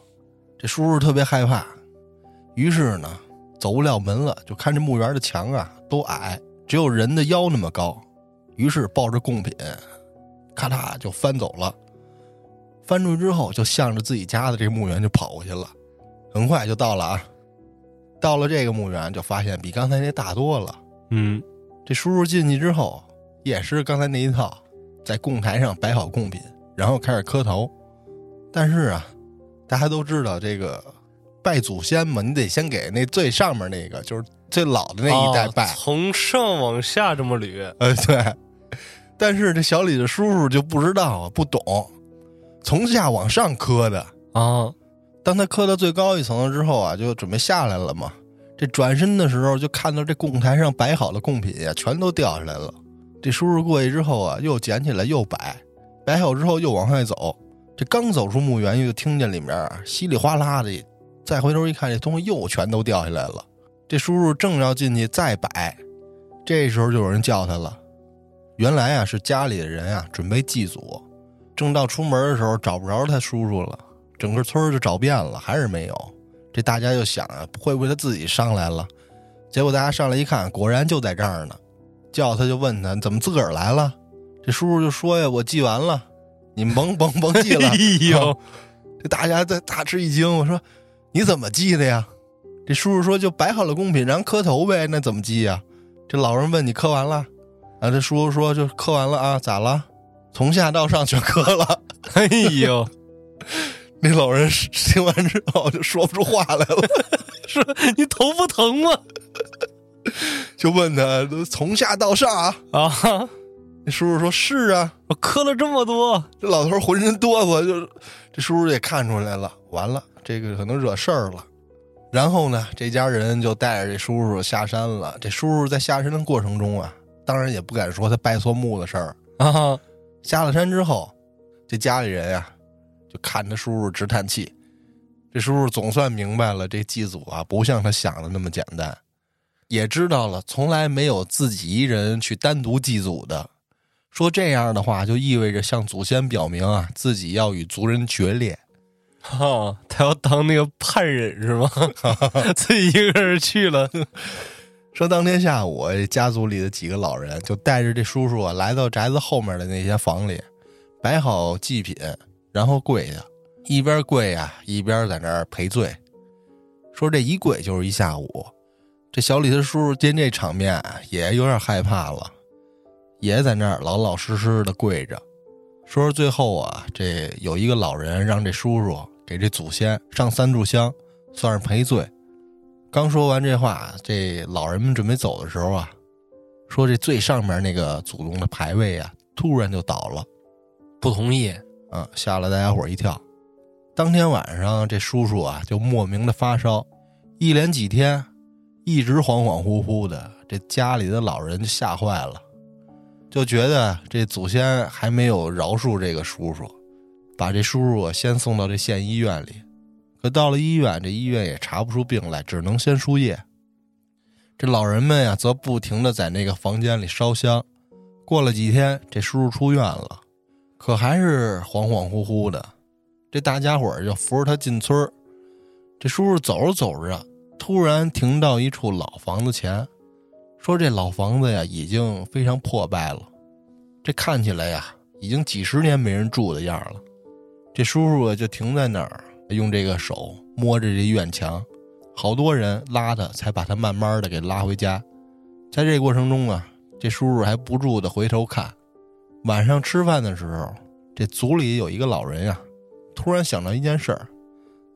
[0.58, 1.66] 这叔叔特别害怕，
[2.56, 3.18] 于是呢，
[3.62, 7.98] 走不了门了，就看这墓园的墙啊都矮，只有人的腰那么高。
[8.58, 9.56] 于是抱着贡品，
[10.54, 11.74] 咔嚓就翻走了。
[12.90, 15.70] 翻出去之后，就向着自己家的这个墓园就跑过去了。
[16.34, 17.24] 很快就到了啊。
[18.20, 20.76] 到了这个墓园，就发现比刚才那大多了。
[21.12, 21.40] 嗯，
[21.86, 23.04] 这叔叔进去之后，
[23.44, 24.58] 也是刚才那一套，
[25.06, 26.42] 在供台上摆好贡品，
[26.76, 27.70] 然后开始磕头。
[28.52, 29.06] 但是啊，
[29.68, 30.84] 大家都知道这个
[31.44, 37.72] 拜祖先嘛，你得先给那最上面那个，就是最老的那一代拜，从上往下这么捋。
[37.80, 38.34] 呃，对。
[39.16, 41.62] 但是这小李的叔叔就不知道啊，不懂，
[42.64, 44.72] 从下往上磕的啊。
[45.24, 48.12] 当他磕到最高一层了之后啊，就准备下来了嘛。
[48.58, 52.74] 这转身的时候，就看到这供台上摆好的贡品呀，全都掉下来了。
[53.22, 55.56] 这叔叔过去之后啊，又捡起来又摆，
[56.06, 57.36] 摆好之后又往外走。
[57.78, 60.72] 这刚走出墓园，又听见里面稀里哗啦的。
[61.26, 63.46] 再回头一看，这东西又全都掉下来了。
[63.88, 65.78] 这叔叔正要进去再摆，
[66.46, 67.78] 这时候就有人叫他了。
[68.58, 71.02] 原来啊，是家里的人啊，准备祭祖，
[71.60, 73.78] 正到出门的时候，找不着他叔叔了。
[74.18, 76.14] 整个村就找遍了，还是没有。
[76.54, 78.88] 这大家就想啊，会不会他自己上来了？
[79.52, 81.56] 结果大家上来一看，果然就在这儿呢。
[82.14, 83.94] 叫他就问他怎么自个儿来了？
[84.42, 86.02] 这叔叔就说呀：“我记完了，
[86.56, 87.78] 你甭甭甭记了。”哎
[88.10, 88.34] 呦，
[89.04, 90.38] 这大家在大吃一惊。
[90.38, 90.62] 我说
[91.12, 92.08] ：“你怎么记的呀？”
[92.66, 94.88] 这叔叔说：“就摆好了贡品，然后磕头呗。
[94.88, 95.62] 那怎么记呀？”
[96.08, 97.26] 这老人问：“你磕完了？”
[97.82, 99.86] 啊，这叔叔说：“就磕完了啊，咋了？
[100.34, 101.82] 从下到上全磕了。”
[102.14, 102.88] 哎呦。
[104.02, 106.88] 那老人听完之后就说不出话来了，
[107.48, 107.62] 说
[107.98, 108.92] ：“你头不疼吗？”
[110.56, 112.90] 就问他：“从下到上啊？”啊，
[113.86, 117.86] 那叔叔说：“是啊，我磕了这么多。”这老头浑身哆嗦，就
[118.32, 121.44] 这叔叔也看出来了，完了，这个可能惹事儿了。
[122.14, 125.18] 然后呢，这家人就带着这叔叔下山了。
[125.20, 126.94] 这叔叔在下山的过程中啊，
[127.26, 129.78] 当然也不敢说他拜错墓的事儿啊。
[130.24, 131.12] 下了山之后，
[131.68, 132.50] 这家里人呀。
[133.12, 134.54] 就看着叔叔直叹气，
[135.34, 138.96] 这叔叔总算明白了，这祭祖啊不像他想的那么简单，
[139.68, 143.50] 也知道了从来没有自己一人去单独祭祖的。
[144.12, 148.60] 说这样的话，就意味着向祖先表明啊，自己要与族人决裂。
[149.22, 151.68] 哈，他要当那个叛人是吗？
[152.56, 153.90] 自己一个人去了。
[154.94, 160.42] 说当天下午，家族里的几个老人就带着这叔叔，来到宅子后面的那些房里，
[161.02, 161.96] 摆好祭品。
[162.52, 163.24] 然后跪下，
[163.66, 165.96] 一边跪呀，一边在那儿赔罪，
[166.94, 168.46] 说这一跪就是一下午。
[169.12, 172.30] 这小李子叔叔见这场面也有点害怕了，
[173.20, 175.22] 也在那儿老老实实的跪着。
[175.86, 178.98] 说是最后啊，这有一个老人让这叔叔
[179.28, 180.92] 给这祖先上三炷香，
[181.34, 182.04] 算是赔罪。
[182.92, 185.90] 刚说完这话，这老人们准备走的时候啊，
[186.70, 190.24] 说这最上面那个祖宗的牌位啊，突然就倒了，
[191.02, 191.54] 不同意。
[191.92, 192.08] 啊！
[192.14, 193.20] 吓了大家伙一跳。
[193.96, 196.86] 当天晚上，这叔叔啊就莫名的发烧，
[197.40, 198.24] 一连几天
[198.86, 200.32] 一直恍恍惚惚的。
[200.48, 202.36] 这家里的老人就吓坏了，
[203.32, 206.64] 就觉得这祖先还没有饶恕这个叔叔，
[207.36, 209.54] 把这叔叔先送到这县医院里。
[210.22, 213.38] 可到了医院，这医院也查不出病来，只能先输液。
[214.58, 217.64] 这老人们呀，则不停的在那个房间里烧香。
[218.26, 220.20] 过了几天，这叔叔出院了。
[220.78, 222.64] 可还是恍恍惚惚的，
[223.32, 225.10] 这大家伙就扶着他进村
[226.00, 227.26] 这叔叔走着走着，
[227.58, 229.86] 突然停到一处老房子前，
[230.58, 233.22] 说：“这老房子呀，已经非常破败了，
[234.04, 234.86] 这看起来呀，
[235.20, 236.96] 已经几十年没人住的样了。”
[237.74, 239.24] 这叔叔就停在那儿，
[239.56, 241.64] 用这个手摸着这院墙，
[242.16, 245.02] 好多人拉他，才把他慢慢的给拉回家。
[245.72, 246.68] 在这过程中啊，
[247.00, 248.72] 这叔叔还不住的回头看。
[249.46, 250.74] 晚上吃饭的时候，
[251.16, 252.60] 这族里有一个老人呀，
[253.16, 254.28] 突然想到一件事儿，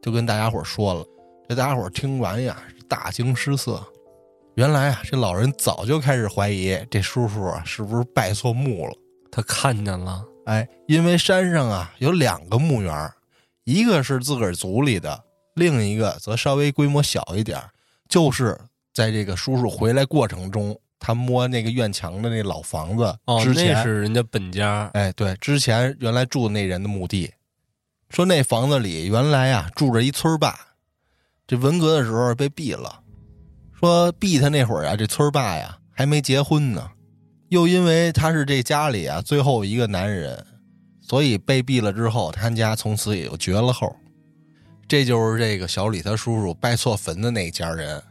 [0.02, 1.06] 就跟大家伙说了。
[1.48, 3.82] 这大家伙听完呀，大惊失色。
[4.56, 8.94] 原来啊，这老人早就开始怀疑这叔叔啊是不是拜错墓了。
[9.32, 13.12] 他看见了，哎，因为山上啊有两个墓园，
[13.64, 15.24] 一个是自个儿族里的，
[15.56, 17.62] 另一个则稍微规模小一点，
[18.10, 18.60] 就是
[18.94, 27.32] 在这个叔叔回来过程中，他摸那个院墙的那老房子哦，之前，那是人家本家，哎，对，之前原来住那人的墓地，
[28.10, 30.58] 说那房子里原来啊住着一村霸，
[31.48, 33.02] 这文革的时候被毙了，
[33.80, 36.92] 说毙他那会儿啊，这村霸呀还没结婚呢，
[37.50, 40.46] 又因为他是这家里啊最后一个男人，
[41.14, 43.96] 所以被毙了之后，他家从此也就绝了后。
[44.88, 48.02] 这就是这个小李他叔叔拜错坟的那家人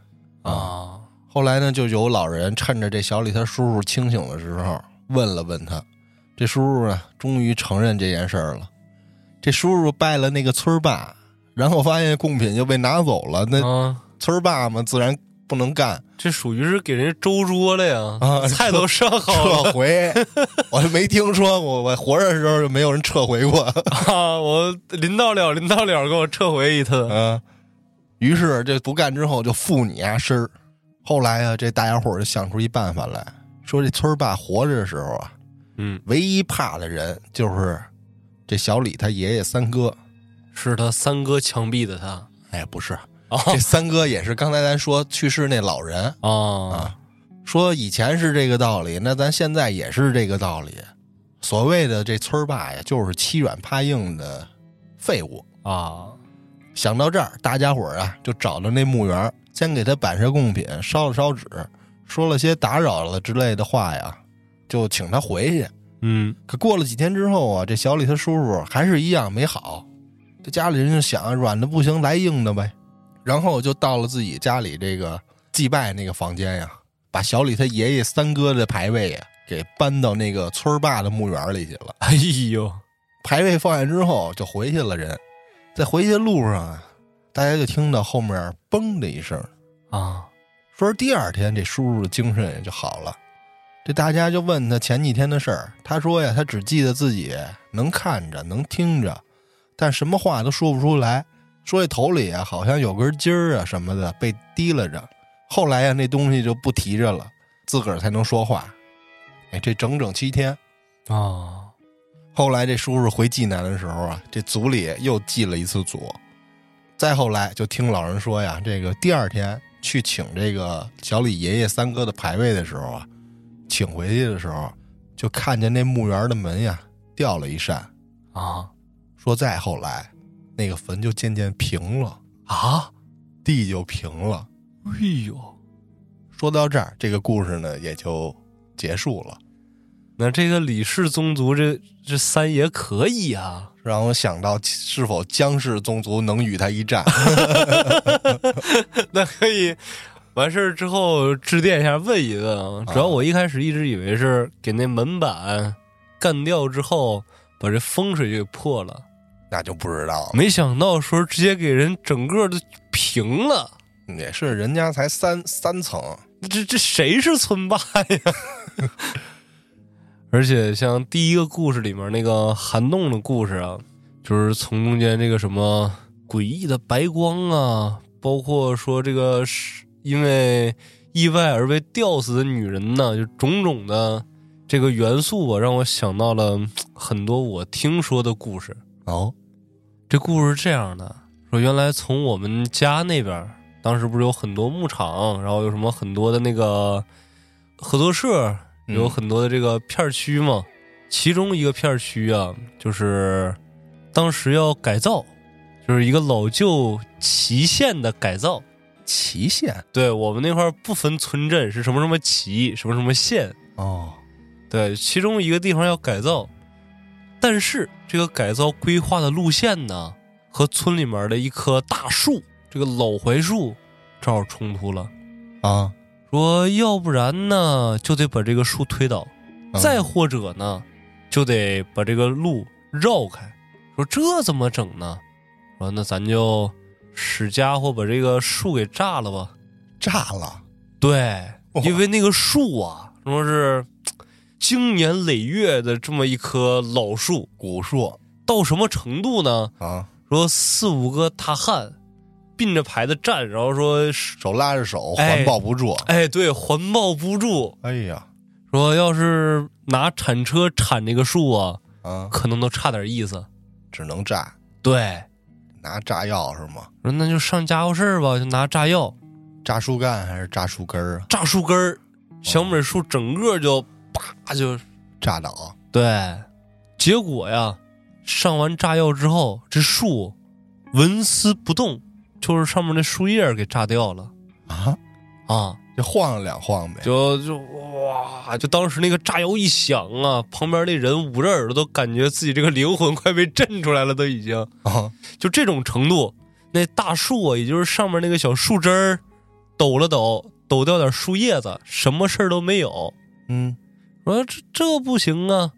[0.43, 5.83] 啊，后来呢，就有老人趁着这小李他叔叔清醒的时候问了问他，
[6.37, 8.69] 这叔叔呢，终于承认这件事儿了。
[9.41, 11.13] 这叔叔拜了那个村儿霸，
[11.55, 15.13] 然后发现贡品就被拿走了，那啊，村儿霸嘛，自然
[15.53, 20.11] 不能干，这属于是给人周桌了呀，啊 菜都上好了撤回。
[20.71, 23.61] 我就没听说过，我活着的时候就没有人撤回过。
[24.07, 27.07] 啊，我临到了，临到了，给我撤回一次。
[27.11, 27.39] 嗯，
[28.17, 30.49] 于是这不干之后就负你啊身儿。
[31.03, 33.23] 后来啊，这大家伙儿就想出一办法来，
[33.63, 35.31] 说这村儿霸活着的时候啊，
[35.77, 37.79] 嗯，唯一怕的人就是
[38.47, 39.95] 这小李他爷爷三哥。
[40.55, 43.01] 是他三哥枪毙的他哎，不是，啊
[43.47, 46.29] 这三哥也是刚才咱说去世那老人啊
[46.71, 46.95] 啊。
[47.45, 50.77] 说以前是这个道理，那咱现在也是这个道理。
[51.41, 54.47] 所谓的这村儿霸呀，就是欺软怕硬的
[54.97, 55.43] 废物。
[55.63, 56.07] 啊！
[56.73, 61.45] 想到这儿，大家伙儿啊就找到那墓园，先给他摆上贡品，烧了烧纸，
[62.05, 64.17] 说了些打扰了之类的话呀，
[64.67, 65.67] 就请他回去。
[66.01, 69.85] 嗯可过了几天之后啊，这小李他叔叔还是一样没好。
[70.43, 72.71] 这家里人就想软的不行，来硬的呗。
[73.23, 75.19] 然后就到了自己家里这个
[75.51, 76.71] 祭拜那个房间呀，
[77.09, 81.95] 把小李他爷爷三哥的牌位呀给搬到那个村儿霸的墓园里去了。
[81.99, 82.13] 哎
[82.51, 82.71] 呦，
[83.23, 85.17] 牌位放下之后就回去了人，
[85.75, 86.83] 在回去的路上啊，
[87.31, 89.37] 大家就听到后面嘣的一声，
[89.89, 90.25] 啊，
[90.77, 93.15] 说是第二天这叔叔的精神也就好了。
[93.85, 97.35] 这大家就问他前几天的事儿，他说呀，他只记得自己
[97.71, 99.21] 能看着，能听着，
[99.75, 101.25] 但什么话都说不出来。
[101.63, 105.09] 说这头里啊，好像有根筋儿啊什么的被提拉着。
[105.49, 107.25] 后来呀，那东西就不提着了，
[107.67, 108.73] 自个儿才能说话。
[109.51, 110.57] 哎，这整整七天。
[111.07, 111.69] 啊，
[112.33, 116.13] 后来这叔叔回济南的时候啊，这组里又祭了一次祖。
[116.97, 123.07] 再后来就听老人说呀，这个第二天去请这个小李爷爷三哥的牌位的时候啊，
[123.67, 124.71] 请回去的时候，
[125.15, 126.79] 就看见那墓园的门呀
[127.15, 127.77] 掉了一扇。
[128.33, 128.69] 啊
[129.17, 130.09] 说再后来，
[130.55, 132.91] 那个坟就渐渐平了，啊！
[133.43, 134.47] 地就平了。
[134.85, 135.35] 哎呦，
[136.31, 138.35] 说到这儿，这个故事呢也就
[138.77, 139.37] 结束了，
[140.17, 147.03] 那这个李氏宗族这这三爷可以啊，让我想到是否姜氏宗族能与他一战。
[149.11, 149.75] 那可以
[150.35, 152.85] 完事儿之后致电一下问一问啊。
[152.93, 155.75] 主要我一开始一直以为是给那门板
[156.19, 157.23] 干掉之后，
[157.59, 159.01] 把这风水给破了，
[159.53, 162.59] 那就不知道了，没想到说直接给人整个的
[162.91, 163.69] 平了。
[164.17, 166.01] 也是人家才三三层，
[166.49, 168.33] 这这谁是村霸呀？
[170.31, 173.77] 而且像第一个故事里面那个涵洞的故事啊，
[174.23, 175.91] 就是从中间这个什么
[176.27, 180.75] 诡异的白光啊，包括说这个是因为
[181.13, 184.25] 意外而被吊死的女人呢，就种种的
[184.67, 188.75] 这个元素啊，让我想到了嗯很多我听说的故事。
[189.05, 189.33] 哦，
[190.13, 191.15] 这故事是这样的：
[191.49, 193.49] 说原来从我们家那边，
[193.81, 197.03] 当时不是有很多牧场，然后有什么很多的那个
[197.77, 198.55] 合作社，
[198.87, 200.63] 嗯有很多的这个片区嘛。
[201.09, 203.55] 其中一个片区啊，就是
[204.13, 205.25] 当时要改造，
[205.87, 208.61] 就是一个老旧旗县的改造。
[209.05, 213.51] 祁县对我们那块儿不分村镇，是什么什么旗，什么什么县。
[213.77, 214.13] 哦，
[214.69, 216.47] 对，其中一个地方要改造，
[217.43, 220.13] 但是这个改造规划的路线呢，
[220.49, 223.75] 和村里面的一棵大树，这个老槐树，
[224.21, 225.09] 正好冲突了。
[225.61, 225.91] 啊，
[226.31, 229.27] 说要不然呢，就得把这个树推倒，
[229.73, 230.81] 嗯再或者呢，
[231.29, 233.53] 就得把这个路绕开。
[233.97, 235.19] 说这怎么整呢？
[235.79, 236.71] 说那咱就
[237.13, 239.49] 使家伙把这个树给炸了吧。
[239.99, 240.61] 炸了，
[240.97, 241.43] 对，
[241.83, 243.85] 因为那个树啊，说是
[244.63, 249.69] 经年累月的这么一棵老树，古树到什么程度呢？
[249.77, 251.91] 啊，说四五个大汉
[252.55, 255.91] 并着排子站，然后说，手拉着手，哎环抱不住。
[256.05, 257.77] 哎，对，环抱不住。
[257.81, 258.25] 哎呀，
[258.71, 263.45] 说要是拿铲车铲这个树啊，啊，可能都差点意思。
[263.91, 264.49] 只能炸，
[264.81, 265.21] 对，
[265.81, 266.87] 拿炸药是吗？
[267.03, 269.13] 说那就上家伙事儿吧，就拿炸药
[269.65, 271.25] 炸树干还是炸树根儿啊？
[271.27, 271.99] 炸树根儿，
[272.41, 274.77] 小美树整个就啪就
[275.19, 276.03] 炸倒对。
[276.97, 277.77] 结果呀，
[278.23, 280.33] 上完炸药之后，这树
[280.93, 282.01] 纹丝不动，
[282.39, 284.29] 就是上面那树叶给炸掉了
[284.67, 284.97] 啊，
[285.47, 285.77] 啊。
[285.95, 287.01] 就晃了两晃呗。
[287.03, 288.57] 就就哇！
[288.57, 296.33] 就当时那个炸药一响啊，旁边那人捂着耳朵都感觉自己这个灵魂快被震出来了，都已经啊，就这种程度。
[296.71, 299.19] 那大树啊，也就是上面那个小树枝儿
[299.77, 303.13] 抖了抖，抖掉点树叶子，什么事儿都没有。
[303.47, 303.77] 嗯，
[304.23, 305.71] 说这这不行啊，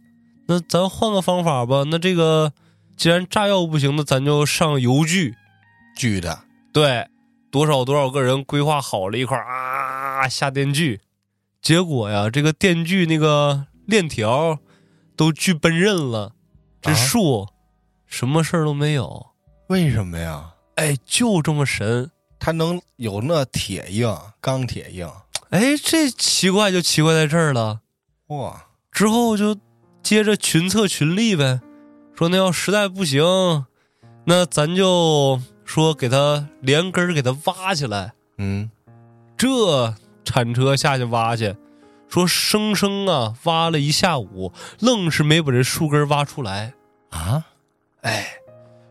[0.47, 1.83] 那咱换个方法吧。
[1.87, 2.53] 那这个
[2.95, 5.35] 既然炸药不行，那咱就上油锯。
[5.97, 6.39] 锯的
[6.73, 7.07] 对，
[7.49, 10.99] 多少多少个人规划好了一块啊下电锯，
[11.61, 14.59] 结果呀，这个电锯那个链条
[15.15, 16.33] 都锯奔刃了，
[16.81, 17.47] 这啊树
[18.05, 19.27] 什么事儿都没有。
[19.69, 20.53] 为什么呀？
[20.75, 22.11] 哎，就这么神。
[22.37, 25.09] 它能有那铁硬、钢铁硬？
[25.49, 27.79] 哎，这奇怪就奇怪在这儿了。
[28.27, 29.55] 哇，之后就
[30.01, 31.61] 接着群策群力呗，
[32.15, 33.23] 说那要实在不行，
[34.23, 38.13] 那咱就说给他连根儿给他挖起来。
[38.39, 38.71] 嗯，
[39.37, 41.55] 这铲车下去挖去，
[42.09, 46.73] 说生生啊挖了一下午，愣是没把这树根挖出来。
[47.11, 47.45] 啊，
[48.01, 48.25] 哎，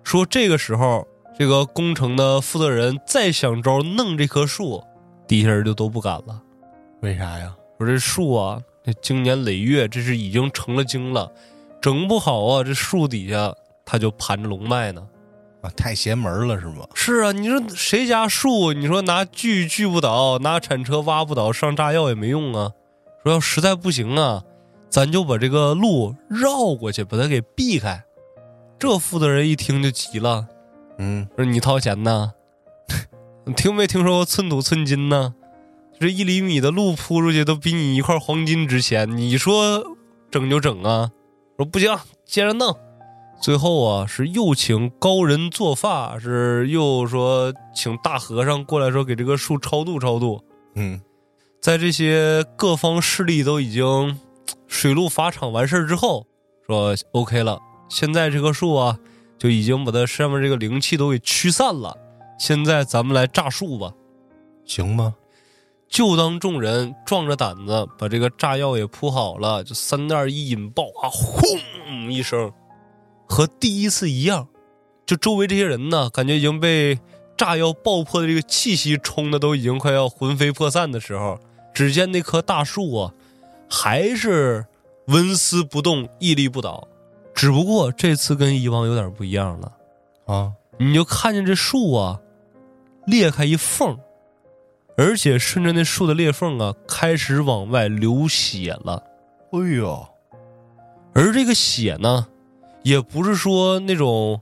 [0.05, 4.85] 说这个时候，这个工程的负责人再想招弄这棵树，
[5.27, 6.41] 底下人就都不敢了。
[7.01, 7.53] 为啥呀？
[7.79, 11.33] 说这树啊，这经年累月，这是已经成了精了，
[11.81, 13.55] 整不好啊，这树底下
[13.85, 15.09] 它就盘着龙脉呢。
[15.63, 16.87] 啊，太邪门了是吗？
[16.95, 18.75] 是啊，你说谁家树？
[18.75, 22.73] 你说拿锯锯不倒，拿铲车挖不倒，上炸药也没用啊。
[23.23, 24.45] 说要实在不行啊，
[24.91, 28.05] 咱就把这个路绕过去，把它给避开。
[28.79, 30.47] 这负责人一听就急了，
[30.99, 32.35] 嗯，说你掏钱呢？
[33.47, 35.35] 你 听没听说过寸土寸金呢？
[36.01, 39.97] 这一厘米的路铺出去都比你一块黄金值钱，你说
[40.31, 41.11] 整就整啊？
[41.57, 42.77] 说不行，接着弄。
[43.41, 50.43] 最后啊，是又请高人做法，是又说请大和尚过来说给这个树超度超度。
[50.75, 51.01] 嗯，
[51.61, 54.19] 在这些各方势力都已经
[54.67, 56.27] 水陆法场完事儿之后，
[56.67, 58.99] 说 OK 了，现在这棵树啊，
[59.39, 61.97] 就已经把它上面这个灵气都给驱散了。
[62.39, 63.93] 现在咱们来炸树吧。
[64.65, 65.15] 行吗？
[65.95, 72.53] 就当众人壮着胆子把这个炸药也铺好了，就三袋一引爆啊，轰一声，
[73.29, 74.49] 和第一次一样，
[75.07, 76.99] 就周围这些人呢，感觉已经被
[77.37, 81.39] 炸药爆破的这个气息冲的都已经快要魂飞魄散的时候，
[81.73, 83.15] 只见那棵大树啊，
[83.71, 84.67] 还是
[85.07, 86.89] 纹丝不动，屹立不倒，
[87.33, 89.73] 只不过这次跟以往有点不一样了。
[90.27, 92.19] 啊，你就看见这树啊，
[93.07, 93.97] 裂开一缝，
[94.97, 99.03] 而且顺着那树的裂缝啊，开始往外流血了。
[99.53, 100.07] 哎呦，
[101.15, 102.27] 而这个血呢，
[102.83, 104.41] 也不是说那种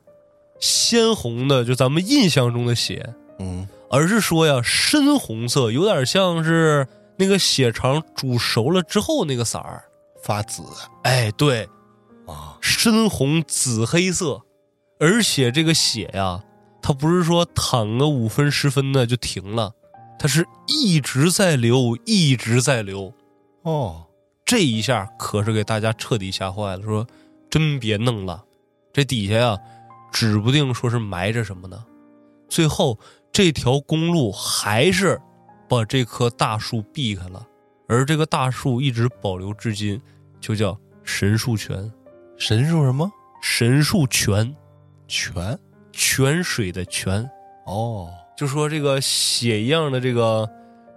[0.60, 6.86] 鲜红的，就咱们印象中的血，嗯，而是说呀，深红色，有点像是
[7.16, 9.84] 那个血肠煮熟了之后那个色儿。
[10.22, 10.62] 发紫。
[11.02, 11.68] 哎，对，
[12.26, 14.40] 啊，深红紫黑色，
[15.00, 16.42] 而且这个血呀，
[16.80, 19.72] 它不是说淌个五分十分的就停了，
[20.22, 23.12] 它是一直在流，一直在流。
[23.62, 24.06] 哦，
[24.44, 27.04] 这一下可是给大家彻底吓坏了，说
[27.50, 28.44] 真别弄了，
[28.92, 29.58] 这底下呀，
[30.12, 31.84] 指不定说是埋着什么呢。
[32.48, 33.00] 最后
[33.32, 35.20] 这条公路还是
[35.68, 37.44] 把这棵大树避开了，
[37.88, 40.00] 而这个大树一直保留至今，
[40.40, 41.92] 就叫神树泉。
[42.38, 43.10] 神树什么
[43.42, 44.54] 神树泉，
[45.08, 45.58] 泉？
[45.90, 47.28] 泉水的泉，
[47.66, 48.08] 哦，
[48.42, 50.50] 就说这个血一样的这个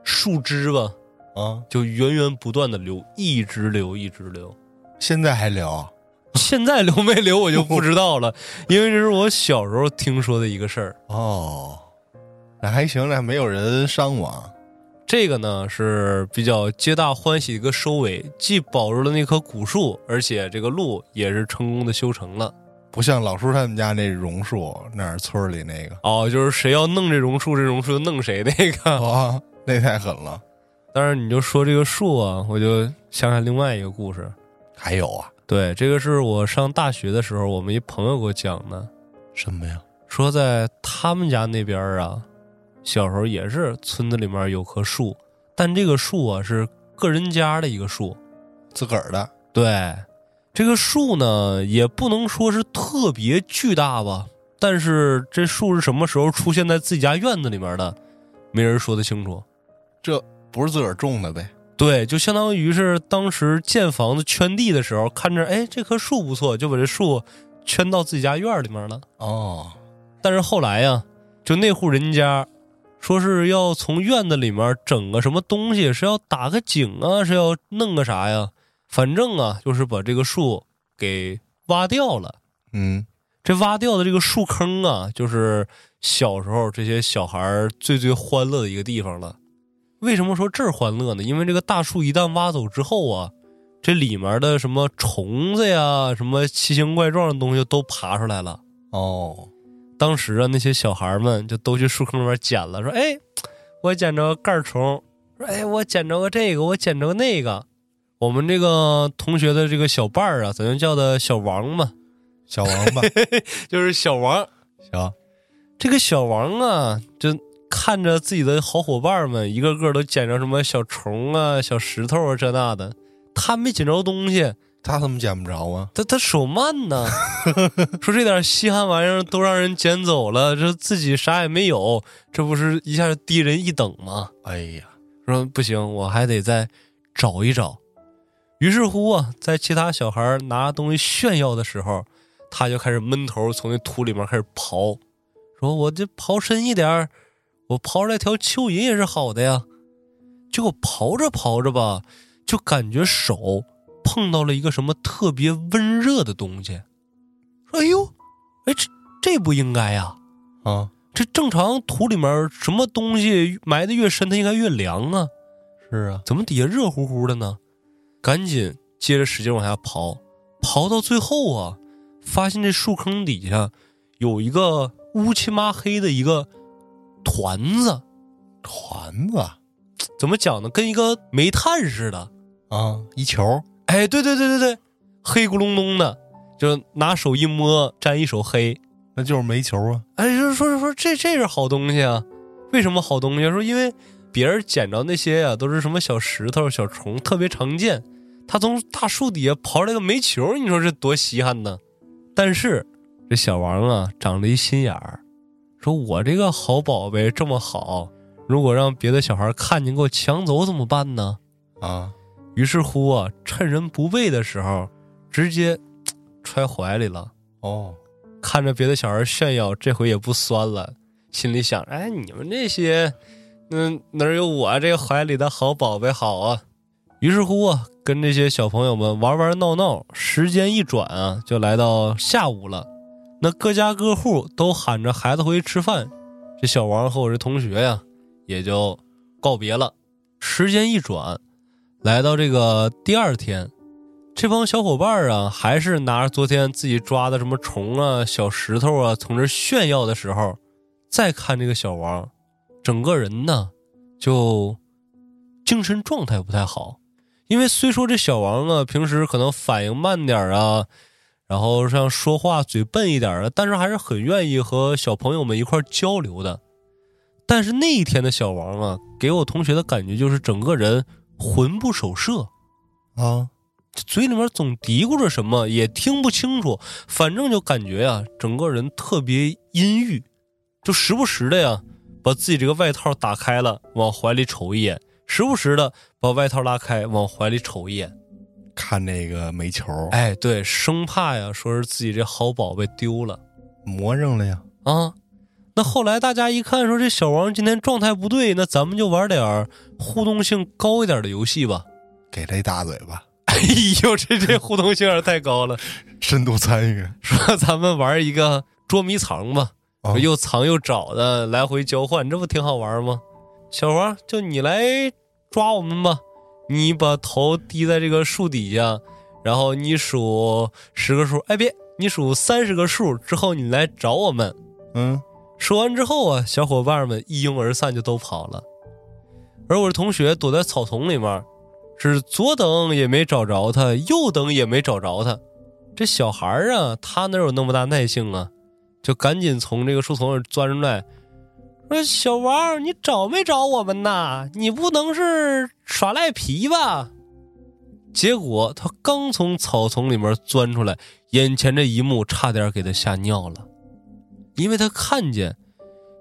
[0.04, 0.92] 树枝吧，
[1.36, 4.52] 啊，就源源不断的流，一直流，一直流。
[4.98, 5.88] 现在还流？
[6.34, 8.34] 现在流没流我就不知道了，
[8.68, 10.96] 因为这是我小时候听说的一个事儿。
[11.10, 11.78] 哦，
[12.64, 14.52] 那还行，那没有人伤亡。
[15.06, 22.52] 这个呢是比较皆大欢喜的一个收尾，既保住了那棵古树，而且这个路也是成功的修成了。
[22.96, 29.02] 不像老叔他们家那榕树，那儿村里那个，哦，就是谁要弄这榕树，这榕树就弄谁那个。
[29.02, 29.38] 哇，
[29.68, 30.42] 那太狠了。
[30.94, 34.32] 但是你就说这个树啊，我就想想另外一个故事。
[34.78, 38.88] 还有啊，对，这个是我上大学的时候，我们一朋友给我讲的，
[39.34, 39.78] 什么呀？
[40.08, 42.24] 说在他们家那边啊，
[42.86, 45.14] 小时候也是村子里面有棵树，
[45.54, 46.66] 但这个树啊是
[46.96, 48.16] 个人家的一个树，
[48.74, 49.94] 自个儿的，对，
[50.56, 54.26] 这个树呢也不能说是特别巨大吧，
[54.58, 57.94] 但是这树是什么时候出现在自己家院子里面的，
[58.54, 59.44] 没人说得清楚。
[60.02, 61.50] 这不是自个儿种的呗？
[61.76, 67.22] 对，就相当于是当时建房子圈地的时候，看着哎这棵树不错，就把这树
[67.66, 69.02] 圈到自己家院里面了。
[69.18, 69.74] 哦，
[70.22, 71.04] 但是后来呀，
[71.44, 72.48] 就那户人家
[73.02, 78.52] 说是要从院子里面整个什么东西，是要打个井啊，是要弄个啥呀？
[78.96, 80.64] 反正啊，就是把这个树
[80.98, 82.36] 给挖掉了。
[82.72, 83.06] 嗯，
[83.44, 85.68] 这挖掉的这个树坑啊，就是
[86.00, 89.36] 小时候这些小孩儿最最欢乐的一个地方了。
[90.00, 91.24] 为什么说这儿欢乐呢？
[91.24, 93.32] 因为这个大树一旦挖走之后啊，
[93.82, 98.62] 这里面的什么虫子呀、什么奇形怪状的东西都爬出来了。
[98.94, 99.50] 哦，
[100.00, 103.18] 当时啊，那些小孩们就都去树坑里面捡了，说：“哎，
[103.84, 105.04] 我捡着个盖虫，
[105.38, 107.68] 说哎，我捡着个这个，我捡着个那个。”
[108.20, 111.92] 我们这个同学的这个小伴儿啊，咱就叫他小王吧，
[112.48, 113.02] 小王吧，
[113.68, 114.48] 就是小王。
[114.92, 115.12] 行，
[115.78, 117.38] 这个小王啊，就
[117.70, 122.94] 看着自己的好伙伴们一个个都捡着什么小虫啊、小石头啊这那的，
[123.34, 125.90] 他没捡着东西，他怎么捡不着啊？
[125.94, 127.06] 他他手慢呢，
[128.02, 132.02] 说这点稀罕玩意儿都让人捡走了，这自己啥也没有，
[132.32, 134.30] 这不是一下低人一等吗？
[134.46, 134.84] 哎呀，
[135.26, 136.70] 说不行，我还得再
[137.14, 137.78] 找一找。
[138.60, 142.06] 于是乎啊，在其他小孩拿东西炫耀的时候，
[142.50, 144.98] 他就开始闷头从那土里面开始刨，
[145.60, 147.10] 说我这刨深一点，
[147.70, 149.64] 我刨出来条蚯蚓也是好的呀。
[150.52, 152.02] 结果刨着刨着吧，
[152.46, 153.64] 就感觉手
[154.06, 156.82] 碰到了一个什么特别温热的东西。
[157.70, 158.06] 说哎呦，
[158.66, 158.90] 哎这
[159.22, 160.16] 这不应该呀！
[160.64, 165.28] 啊，这正常土里面什么东西埋的越深，它应该越凉啊。
[165.92, 167.58] 是啊，怎么底下热乎乎的呢？
[168.26, 170.18] 赶紧接着使劲往下刨，
[170.60, 171.78] 刨到最后啊，
[172.24, 173.70] 发现这树坑底下
[174.18, 176.48] 有一个乌漆麻黑的一个
[177.24, 178.02] 团子，
[178.64, 179.38] 团子
[180.20, 180.70] 怎么讲呢？
[180.70, 182.32] 跟一个煤炭似的。
[182.70, 184.78] 啊，一球，哎，对对对对对，
[185.24, 186.18] 黑咕隆咚的，
[186.58, 188.76] 就拿手一摸，沾一手黑。
[189.16, 190.02] 那就是煤球啊。
[190.16, 192.24] 哎，说说说这这是好东西啊？
[192.74, 193.52] 为什么好东西啊？
[193.52, 193.94] 说因为
[194.32, 198.04] 别人捡着那些呀、都是什么小石头、小虫，特别常见。
[198.48, 201.80] 他从大树底下刨出来个煤球，你说这多稀罕呢？
[202.36, 202.86] 但是
[203.30, 205.22] 这小王啊，长了一心眼儿，
[205.80, 208.10] 说我这个好宝贝这么好，
[208.48, 211.40] 如果让别的小孩看见给我抢走怎么办呢？
[211.82, 212.12] 啊，
[212.56, 214.90] 于是乎啊，趁人不备的时候，
[215.32, 215.80] 直接
[216.44, 217.32] 揣怀里了。
[217.62, 217.96] 哦，
[218.42, 220.94] 看着别的小孩炫耀，这回也不酸了，
[221.32, 223.14] 心里想：哎，你们这些，
[223.72, 226.62] 嗯，哪有我这个怀里的好宝贝好啊？
[227.26, 232.86] 于是乎啊，跟这些小朋友们玩玩闹闹，时间一转啊，就来到下午了。
[233.42, 236.08] 那各家各户都喊着孩子回去吃饭，
[236.62, 238.04] 这小王和我这同学呀，
[238.46, 239.00] 也就
[239.42, 239.96] 告别了。
[240.40, 241.40] 时间一转，
[242.04, 243.72] 来到这个第二天，
[244.36, 250.56] 这帮小伙伴啊，还是拿着昨天自己抓的什么虫啊、小石头啊，从这炫耀的时候，
[251.10, 252.30] 再看这个小王，
[252.84, 253.72] 整个人呢
[254.20, 254.78] 就
[255.66, 257.00] 精神状态不太好。
[257.48, 260.88] 因为虽说这小王啊，平时可能反应慢点啊，
[261.48, 266.62] 然后像说话嘴笨一点啊，但是还是很愿意和小朋友们一块交流的。
[267.48, 271.06] 但是那一天的小王啊，给我同学的感觉就是整个人
[271.38, 272.48] 魂不守舍，
[273.16, 273.50] 啊，
[273.94, 276.80] 嘴里面总嘀咕着什么，也听不清楚。
[277.08, 280.24] 反正就感觉呀、整个人特别阴郁，
[280.82, 281.84] 就时不时的呀，
[282.24, 285.94] 把自己这个外套打开了，往怀里瞅一眼；时不时的
[286.26, 288.12] 把外套拉开，往怀里瞅一眼。
[288.74, 293.40] 看那个煤球，哎，对，生怕呀，说是自己这好宝贝丢了
[293.86, 294.60] 魔怔了呀。
[294.86, 295.14] 啊。
[295.76, 299.68] 那后来大家一看，说这小王今天状态不对，那咱们就玩点
[300.00, 301.84] 互动性高一点的游戏吧。
[302.32, 303.56] 给他一大嘴巴，哎
[304.04, 305.78] 呦，这这互动性有点太高了。
[306.20, 307.08] 深度参与。
[307.22, 309.72] 说咱们玩一个捉迷藏吧，
[310.02, 313.20] 啊又藏又找的，来回交换，这不挺好玩吗？
[313.70, 314.82] 小王，就你来
[315.56, 316.20] 抓我们吧。
[316.68, 319.00] 你把头低在这个树底下，
[319.42, 324.54] 然后你数十个数，哎别，你数三十个数之后，你来找我们。
[324.96, 325.22] 嗯，
[325.58, 328.62] 说完之后啊，小伙伴们一拥而散，就都跑了。
[329.70, 331.46] 而我的同学躲在草丛里面，
[331.98, 335.40] 是左等也没找着他，右等也没找着他。
[335.96, 338.50] 这小孩啊，他哪有那么大耐性啊？
[339.02, 341.06] 就赶紧从这个树丛里钻出来，
[341.90, 344.50] 说：“小王，你找没找我们呐？
[344.54, 347.12] 你不能是耍赖皮吧？”
[348.14, 350.98] 结果他刚从草丛里面钻出来，
[351.32, 353.68] 眼前这一幕差点给他吓尿了，
[354.56, 355.58] 因为他看见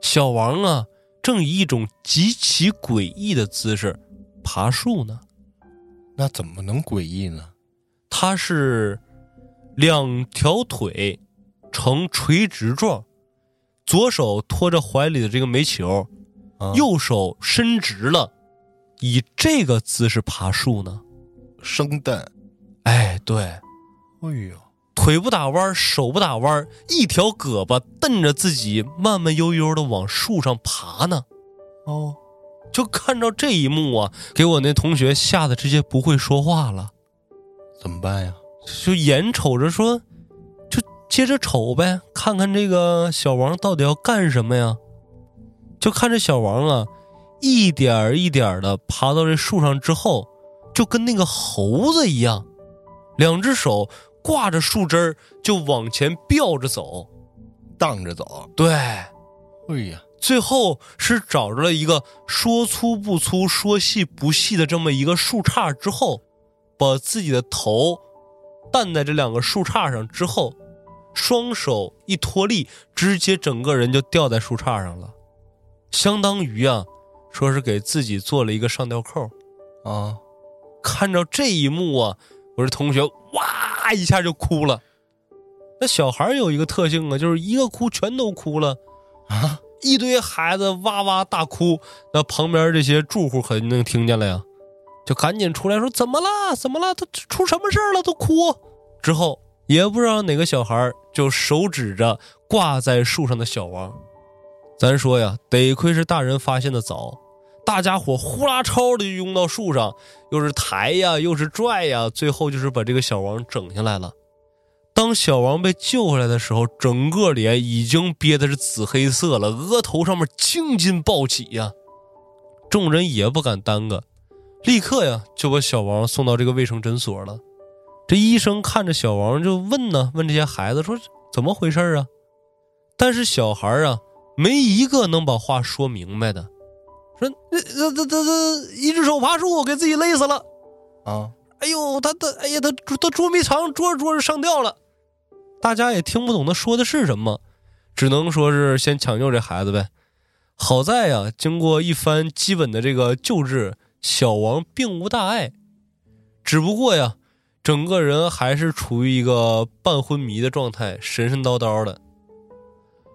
[0.02, 0.84] 小王啊，
[1.22, 3.98] 正以一种极其诡异的姿势
[4.42, 5.20] 爬树呢。
[6.16, 7.50] 那怎么能诡异呢？
[8.08, 8.98] 他是
[9.76, 11.20] 两条腿。
[11.76, 13.04] 呈垂直状，
[13.86, 16.06] 左手托着怀里的这个煤球，
[16.74, 18.32] 右手伸直了，
[19.00, 21.02] 以这个姿势爬树呢。
[21.62, 22.26] 生蛋，
[22.84, 23.60] 哎，对，哎
[24.22, 24.56] 呦，
[24.94, 31.22] 腿不打弯，手不打弯，一条胳膊蹬着自己，慢慢悠悠的往树上爬呢。
[31.86, 32.16] 哦，
[32.72, 36.90] 就看到这一幕啊，给我那同学吓得直接不会说话了。
[37.80, 38.34] 怎么办呀？
[38.84, 40.00] 就眼瞅着说。
[41.14, 44.76] 接着瞅呗，看看这个小王到底要干什么呀？
[45.78, 46.86] 就看这小王啊，
[47.40, 50.26] 一点一点的爬到这树上之后，
[50.74, 52.44] 就跟那个猴子一样，
[53.16, 53.88] 两只手
[54.24, 57.08] 挂着树枝就往前吊着走，
[57.78, 58.50] 荡着走。
[58.56, 59.06] 对，哎
[59.92, 66.22] 呀，最后是找着了一个说粗不粗、说细不细的这么一个树杈之后，
[66.76, 67.96] 把自己的头
[68.72, 70.52] 担在这两个树杈上之后。
[71.14, 75.14] 双手一脱力，直接整个人就吊在树杈上了，
[75.90, 76.84] 相当于啊，
[77.30, 79.30] 说是给自己做了一个上吊扣
[79.84, 80.18] 啊。
[80.82, 82.18] 看着这一幕啊，
[82.56, 84.80] 我这同学哇一下就哭了。
[85.80, 88.76] 那小孩有一个特性啊，就是一个哭全都哭了
[89.28, 91.80] 啊，一堆孩子哇哇大哭，
[92.12, 94.42] 那旁边这些住户肯定听见了呀，
[95.06, 96.54] 就赶紧出来说怎么了？
[96.54, 96.94] 怎么了？
[96.94, 98.02] 他出什么事了？
[98.02, 98.54] 都哭
[99.00, 99.40] 之后。
[99.66, 103.92] 也不知道哪个小孩就手指着挂在树上的小王，
[104.78, 107.18] 咱说呀，得亏是大人发现的早，
[107.64, 109.94] 大家伙呼啦超的就拥到树上，
[110.30, 114.12] 又是抬呀，又是拽呀，最后就是把这个小王整下来了。
[114.92, 121.72] 当小王被救回来的时候，整个脸已经憋的是紫黑色了，额头上面青筋暴起呀，
[122.70, 124.04] 众人也不敢耽搁，
[124.62, 127.38] 立刻呀就把小王送到这个卫生诊所了。
[128.06, 130.98] 这医生看着小王就问呢，问这些孩子说
[131.32, 132.06] 怎么回事啊？
[132.96, 133.98] 但是小孩啊，
[134.36, 136.48] 没一个能把话说明白的，
[137.18, 140.44] 说那那那那那一只手爬树给自己勒死了
[141.04, 141.30] 啊！
[141.60, 144.76] 哎呦，他他哎呀，他他捉迷藏捉着捉着上吊了，
[145.62, 147.40] 大家也听不懂他说的是什么，
[147.96, 149.88] 只能说是先抢救这孩子呗。
[150.56, 155.52] 好在呀，经过一番基本的这个救治，小王并无大碍，
[156.44, 157.14] 只不过呀。
[157.64, 161.98] 整个人还是处于一个半昏迷的状态，神神叨叨的。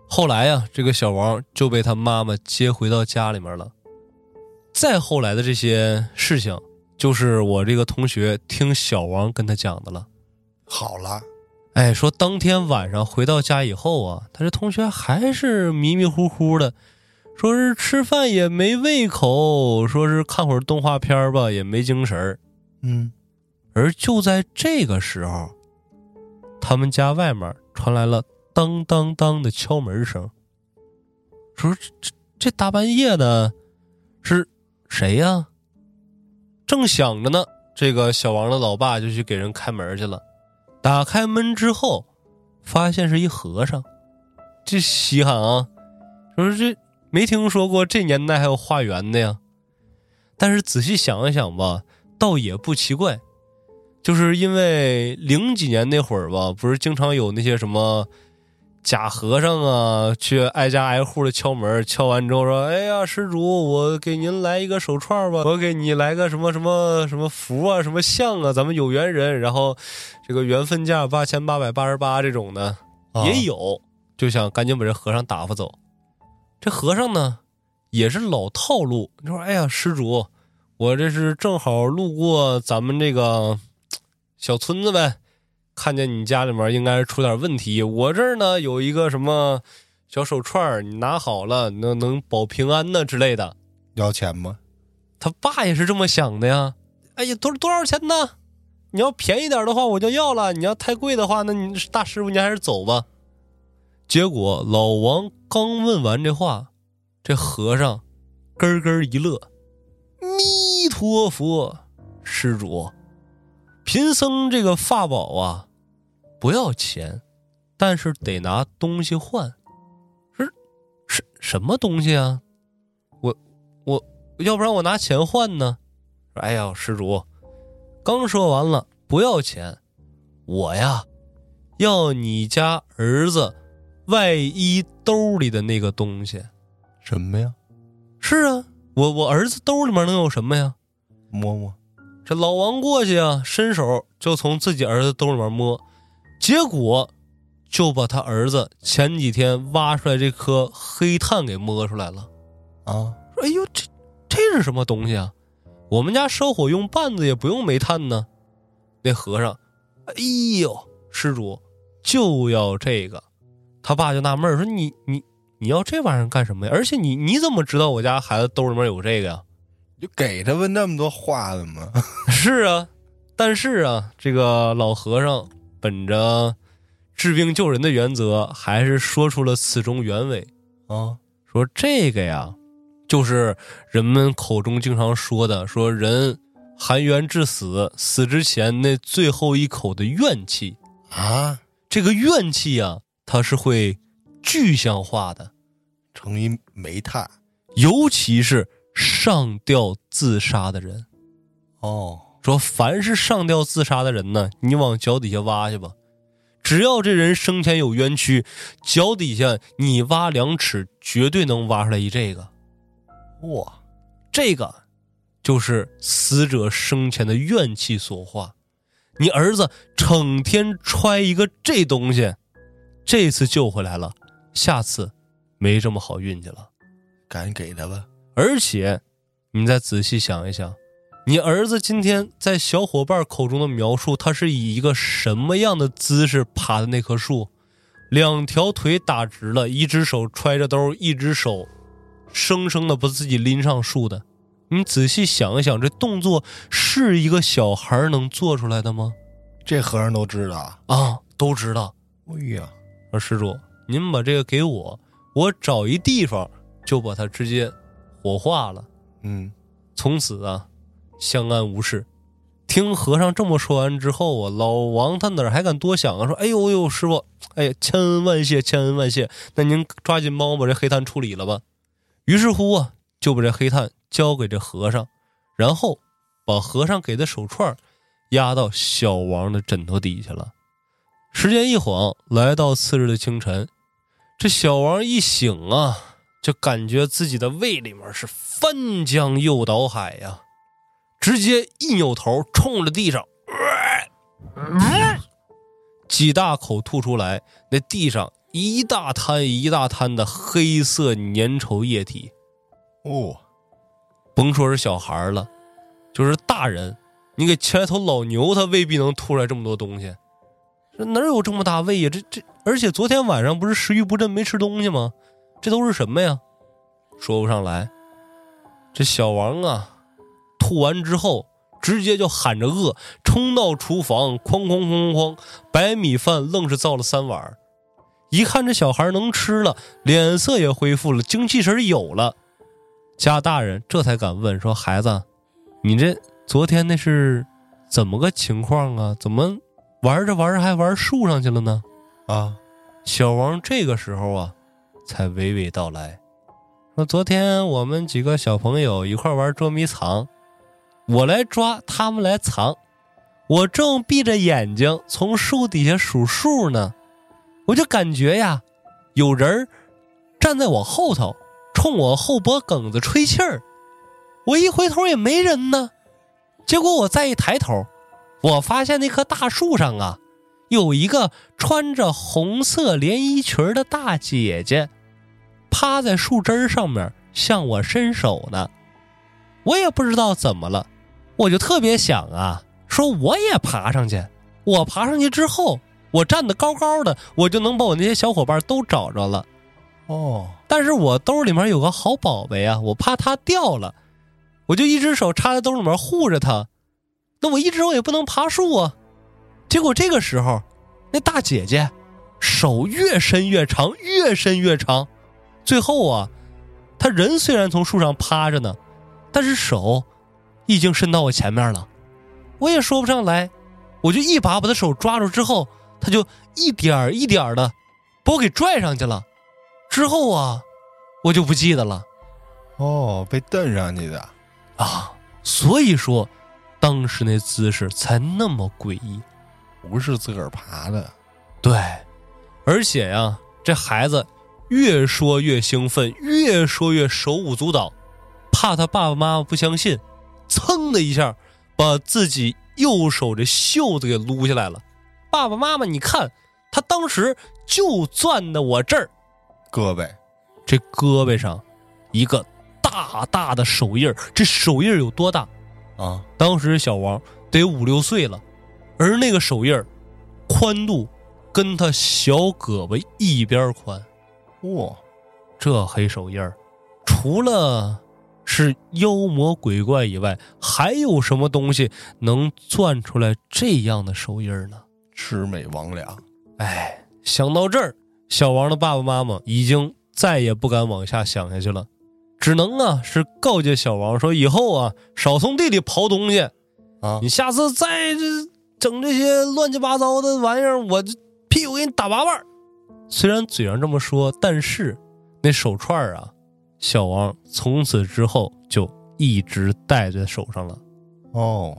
[0.07, 3.73] 后来呀，这个小王就被他妈妈接回到家里面了。
[4.73, 6.57] 再后来的这些事情，
[6.97, 10.07] 就是我这个同学听小王跟他讲的了。
[10.65, 11.21] 好了，
[11.73, 16.73] 哎，说当天晚上回到家以后啊，他这同学还是迷迷糊糊的，
[17.37, 22.39] 说是吃饭也没胃口，说是看会儿动画片吧也没精神
[22.81, 23.11] 嗯。
[23.79, 25.49] 而就在这个时候，
[26.59, 28.21] 他们家外面传来了
[28.53, 30.29] 当当当的敲门声。
[31.55, 33.53] 说这这这大半夜的，
[34.21, 34.45] 是
[34.89, 35.47] 谁呀？
[36.67, 40.21] 正想着呢，这个小王的老爸就去给人开门去了。
[40.81, 42.05] 打开门之后，
[42.61, 43.81] 发现是一和尚。
[44.65, 45.69] 这稀罕啊！
[46.35, 46.75] 说这
[47.11, 49.39] 没听说过这年代还有化缘的呀。
[50.37, 51.83] 但是仔细想一想吧，
[52.19, 53.21] 倒也不奇怪。
[54.01, 58.07] 就是因为零几年那会儿吧，不是经常有那些什么
[58.81, 63.39] 假和尚啊，去挨家挨户的敲门，敲完之后说：“哎呀，施主，
[63.71, 69.77] 我给您来一个手串吧，我给你来个什么什么什么符啊，什么像啊，咱们有缘人。”然后
[70.27, 72.77] 这个缘分价八千八百八十八这种的
[73.25, 73.81] 也有，
[74.17, 75.73] 就想赶紧把这和尚打发走。
[76.61, 77.39] 这和尚呢
[77.89, 80.25] 也是老套路，你说：“哎呀，施主，
[80.77, 83.59] 我这是正好路过咱们这个。”
[84.39, 85.17] 小村子呗，
[85.75, 87.83] 看见你家里面应该是出点问题。
[87.83, 89.61] 我这儿呢有一个什么
[90.07, 93.57] 小手串你拿好了，能能保平安呢之类的。
[93.95, 94.59] 要钱吗？
[95.19, 96.75] 他爸也是这么想的呀。
[97.15, 98.37] 哎呀，多多少钱呢？
[98.91, 103.07] 你要便宜点的话我就要了，你要太贵的话，那你大师傅您还是走吧。
[104.07, 106.69] 结果老王刚问完这话，
[107.21, 108.01] 这和尚
[108.55, 109.37] 咯咯一乐，
[110.21, 111.79] 弥陀佛。
[112.23, 112.91] 施主，
[113.91, 115.65] 贫僧这个法宝啊，
[116.39, 117.23] 不要钱，
[117.75, 119.51] 但是得拿东西换。
[120.37, 120.53] 是，
[121.07, 122.39] 什什么东西啊？
[123.19, 123.35] 我
[123.85, 124.05] 我
[124.37, 125.79] 要不然我拿钱换呢？
[126.35, 127.23] 哎呀，施主，
[128.05, 129.79] 刚说完了，不要钱，
[130.45, 131.03] 我呀，
[131.79, 133.55] 要你家儿子
[134.05, 136.43] 外衣兜里的那个东西。
[137.01, 137.55] 什么呀？
[138.19, 140.75] 是啊，我我儿子兜里面能有什么呀？
[141.31, 141.73] 摸摸。
[142.29, 145.81] 这老王过去啊，伸手就从自己儿子兜里面摸，
[146.39, 147.09] 结果
[147.67, 152.29] 就把他儿子前几天挖出来这颗黑炭给摸出来了。
[152.83, 153.87] 啊，说：“哎呦，这
[154.29, 155.33] 这是什么东西啊？
[155.89, 158.27] 我们家烧火用棒子也不用煤炭呢。”
[159.01, 159.59] 那和尚，
[160.05, 160.13] 哎
[160.61, 161.59] 呦，施主
[162.03, 163.23] 就要这个。
[163.81, 165.23] 他爸就纳闷说：“你你
[165.57, 166.71] 你要这玩意儿干什么呀？
[166.75, 169.41] 而且你你怎么知道我家孩子兜里面有这个呀？”
[170.01, 171.91] 就给他们那么多话的吗？
[172.31, 172.87] 是啊，
[173.35, 175.49] 但是啊，这个老和尚
[175.81, 176.55] 本着
[177.13, 180.47] 治病救人的原则，还是说出了此中原委
[180.87, 181.17] 啊。
[181.51, 182.53] 说这个呀，
[183.07, 183.57] 就是
[183.91, 186.39] 人们口中经常说的，说人
[186.77, 190.77] 含冤致死，死之前那最后一口的怨气
[191.09, 191.59] 啊。
[191.89, 193.97] 这个怨气啊，它是会
[194.41, 195.51] 具象化的，
[196.13, 197.29] 成一煤炭，
[197.75, 198.65] 尤其是。
[198.99, 201.05] 上吊自杀的人，
[201.79, 205.93] 哦，说凡是上吊自杀的人呢，你往脚底下挖去吧，
[206.61, 208.45] 只要这人生前有冤屈，
[208.83, 212.49] 脚底下你挖两尺，绝对能挖出来一这个。
[213.43, 213.81] 哇，
[214.33, 214.83] 这个
[215.41, 218.53] 就是死者生前的怨气所化。
[219.17, 222.35] 你儿子成天揣一个这东西，
[223.05, 224.13] 这次救回来了，
[224.53, 225.09] 下次
[225.57, 226.69] 没这么好运气了，
[227.29, 228.05] 赶紧给他吧。
[228.39, 229.01] 而且，
[229.51, 230.73] 你再仔细想一想，
[231.25, 237.49] 你儿子今天在小伙伴口中的描述，他是以一个什么样的姿势爬的那棵树？
[238.09, 241.67] 两条腿打直了，一只手揣着兜，一只手
[242.31, 244.23] 生生的把自己拎上树的。
[244.69, 249.11] 你仔细想一想，这动作是一个小孩能做出来的吗？
[249.65, 251.93] 这和尚都知道啊，都知道。
[252.27, 252.69] 哎呀，
[253.11, 254.97] 说施主，您把这个给我，
[255.35, 256.49] 我找一地方
[256.85, 257.69] 就把它直接。
[258.29, 258.85] 火化了，
[259.23, 259.51] 嗯，
[259.95, 260.67] 从此啊，
[261.19, 262.05] 相安无事。
[262.67, 266.27] 听和尚这么说完之后啊，老王他哪还敢多想啊？
[266.27, 267.25] 说：“哎呦呦，师傅，
[267.55, 269.27] 哎呀，千恩万谢，千恩万谢。
[269.55, 271.61] 那您抓紧帮我把这黑炭处理了吧。”
[272.25, 275.07] 于是乎啊，就把这黑炭交给这和尚，
[275.57, 275.97] 然后
[276.45, 277.75] 把和尚给的手串
[278.29, 280.53] 压到小王的枕头底下了。
[281.33, 283.67] 时间一晃，来到次日的清晨，
[284.37, 285.97] 这小王一醒啊。
[286.41, 290.41] 就感觉自己的胃里面是翻江又倒海呀，
[291.19, 293.25] 直接一扭头冲着地上，
[296.07, 302.31] 几大口吐出来，那地上一大滩一大滩的黑色粘稠液体。
[303.03, 303.37] 哦，
[304.33, 305.47] 甭说是小孩了，
[306.13, 306.97] 就是大人，
[307.35, 310.15] 你给牵来头老牛，他未必能吐出来这么多东西。
[310.97, 312.09] 这哪有这么大胃呀？
[312.09, 315.13] 这这，而且昨天晚上不是食欲不振没吃东西吗？
[315.61, 316.39] 这都是什么呀？
[317.19, 317.89] 说不上来。
[318.93, 319.89] 这小王啊，
[320.57, 321.45] 吐完之后，
[321.81, 325.37] 直接就喊着饿，冲到厨房，哐哐哐哐哐，
[325.71, 327.57] 白米饭愣是造了三碗。
[328.29, 332.35] 一看这小孩能吃了，脸色也恢复了，精气神有了。
[333.17, 335.23] 家大人这才敢问说：“孩子，
[335.83, 336.15] 你这
[336.47, 337.45] 昨天那是
[337.89, 339.15] 怎么个情况啊？
[339.19, 339.57] 怎么
[340.03, 341.83] 玩着玩着还玩树上去了呢？”
[342.27, 342.55] 啊，
[343.03, 344.55] 小王这个时候啊。
[345.09, 346.19] 才娓娓道来，
[346.95, 350.27] 说昨天我们几个小朋友一块玩捉迷藏，
[351.07, 352.75] 我来抓，他们来藏，
[353.47, 356.93] 我正闭着眼睛从树底下数数呢，
[357.65, 358.61] 我就感觉呀，
[359.15, 359.67] 有人
[360.39, 361.35] 站在我后头，
[361.73, 363.63] 冲我后脖梗子吹气儿，
[364.45, 365.89] 我一回头也没人呢，
[366.67, 367.87] 结果我再一抬头，
[368.43, 370.19] 我发现那棵大树上啊，
[370.67, 374.87] 有一个穿着红色连衣裙的大姐姐。
[375.69, 378.69] 趴在树枝上面向我伸手呢，
[379.63, 380.87] 我也不知道怎么了，
[381.35, 384.23] 我就特别想啊，说我也爬上去。
[384.65, 385.79] 我爬上去之后，
[386.11, 389.45] 我站得高高的，我就能把我那些小伙伴都找着了。
[390.07, 393.95] 哦，但是我兜里面有个好宝贝啊，我怕它掉了，
[394.67, 396.67] 我就一只手插在兜里面护着它。
[397.41, 398.93] 那我一只手也不能爬树啊。
[399.69, 400.61] 结果这个时候，
[401.11, 401.89] 那大姐姐
[402.39, 405.07] 手越伸越长，越伸越长。
[405.63, 406.29] 最后啊，
[406.97, 408.75] 他人虽然从树上趴着呢，
[409.31, 410.03] 但是手
[410.65, 411.87] 已经伸到我前面了。
[412.57, 413.49] 我也说不上来。
[414.01, 415.67] 我就一把把他手抓住之后，
[415.99, 417.71] 他就一点儿一点儿的
[418.23, 419.23] 把我给拽上去了。
[419.89, 420.61] 之后啊，
[421.23, 422.01] 我就不记得了
[422.77, 424.29] 哦，被蹬上去的。
[424.77, 425.11] 啊。
[425.43, 426.27] 所以说，
[426.79, 429.21] 当时那姿势才那么诡异。
[429.81, 431.09] 不是自个儿爬的，
[431.61, 431.81] 对，
[432.65, 434.25] 而且呀，这孩子
[434.69, 437.91] 越说越兴奋，越说越手舞足蹈，
[438.51, 439.99] 怕他爸爸妈妈不相信，
[440.47, 441.35] 噌的一下
[441.75, 444.81] 把自己右手这袖子给撸下来了。
[445.31, 446.31] 爸爸妈妈，你看，
[446.71, 449.09] 他当时就攥的我这儿
[449.71, 450.09] 胳膊，
[450.65, 451.61] 这胳膊上
[452.11, 452.45] 一个
[452.81, 455.47] 大大的手印儿，这手印儿有多大？
[455.97, 458.41] 啊，当时小王得五六岁了，
[458.97, 459.85] 而那个手印儿
[460.47, 461.07] 宽度
[461.51, 464.03] 跟他小胳膊一边宽。
[464.61, 464.95] 哇，
[465.57, 466.55] 这黑手印儿，
[467.05, 468.01] 除了
[468.43, 474.81] 是妖魔鬼怪以外，还有什么东西能攥出来这样的手印儿呢？
[475.15, 476.05] 魑魅魍魉，
[476.57, 477.95] 哎，想到这儿，
[478.27, 481.87] 小王的爸爸妈妈已经再也不敢往下想下去了，
[482.39, 486.49] 只能啊是告诫小王说：“以后啊少从地里刨东西，
[487.01, 488.19] 啊你下次再这
[488.79, 491.13] 整这些乱七八糟的玩意儿，我这
[491.49, 492.45] 屁股给你打八瓣儿。”
[493.09, 494.97] 虽然嘴上这么说，但是
[495.41, 496.29] 那手串儿啊，
[496.77, 500.77] 小王从此之后就一直戴在手上了。
[501.33, 501.75] 哦，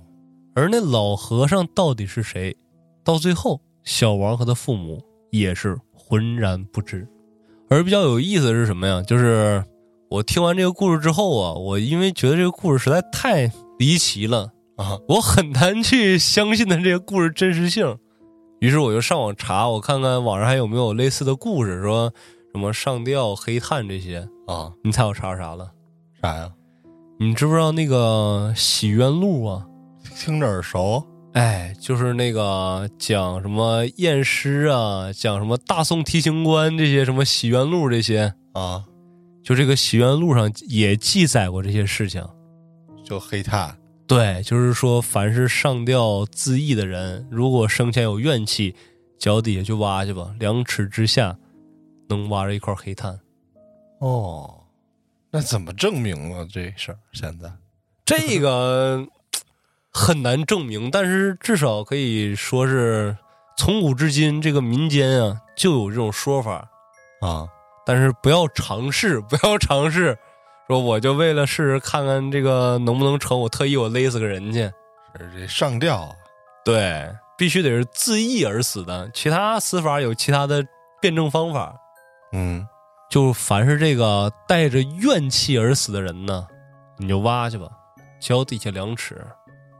[0.54, 2.56] 而那老和尚到底是谁？
[3.04, 5.00] 到最后，小王和他父母
[5.30, 7.06] 也是浑然不知。
[7.68, 9.00] 而比较有意思的是什么呀？
[9.02, 9.64] 就是
[10.10, 17.96] 我听完这个故事之后啊，我因为觉得这个故事实在太离奇了啊，我很难去相信的这个故事真实性。
[18.60, 22.12] 于是我就上网查，我看看网上还有没有类似的故事，说
[22.52, 24.28] 什么上吊、黑炭这些。
[24.46, 25.70] 啊，你猜我查着啥了？
[26.20, 26.52] 啥呀？
[27.18, 29.66] 你知不知道那个《洗冤录》啊？
[30.16, 38.84] 听着耳熟，哎，就是那个讲什么验尸啊，讲什么大宋提刑官这些什么洗冤录这些，啊，
[39.42, 42.22] 就这个洗冤录上也记载过这些事情。
[43.04, 43.76] 就黑炭，
[44.10, 48.74] 对，就是说，凡是上吊自缢的人，如果生前有怨气，
[49.16, 51.38] 脚底下去挖去吧，两尺之下
[52.08, 53.20] 能挖着一块黑炭。
[54.00, 54.64] 哦，
[55.30, 56.98] 那怎么证明啊这事儿？
[57.12, 57.52] 现在
[58.04, 59.06] 这个
[59.94, 63.16] 很难证明，但是至少可以说是
[63.56, 66.68] 从古至今，这个民间啊就有这种说法。
[67.20, 67.46] 啊，
[67.86, 70.18] 但是不要尝试，不要尝试，
[70.70, 74.60] 说我就为了试试看看这个能不能成，我特意我勒死个人去。
[75.18, 76.14] 是这上吊啊，
[76.64, 80.64] 对，必须得是自缢而死的，其他死法有其他的
[81.00, 81.74] 辩证方法。
[82.32, 82.64] 嗯，
[83.10, 86.46] 就凡是这个带着怨气而死的人呢，
[86.98, 87.66] 你就挖去吧，
[88.20, 89.26] 脚底下两尺，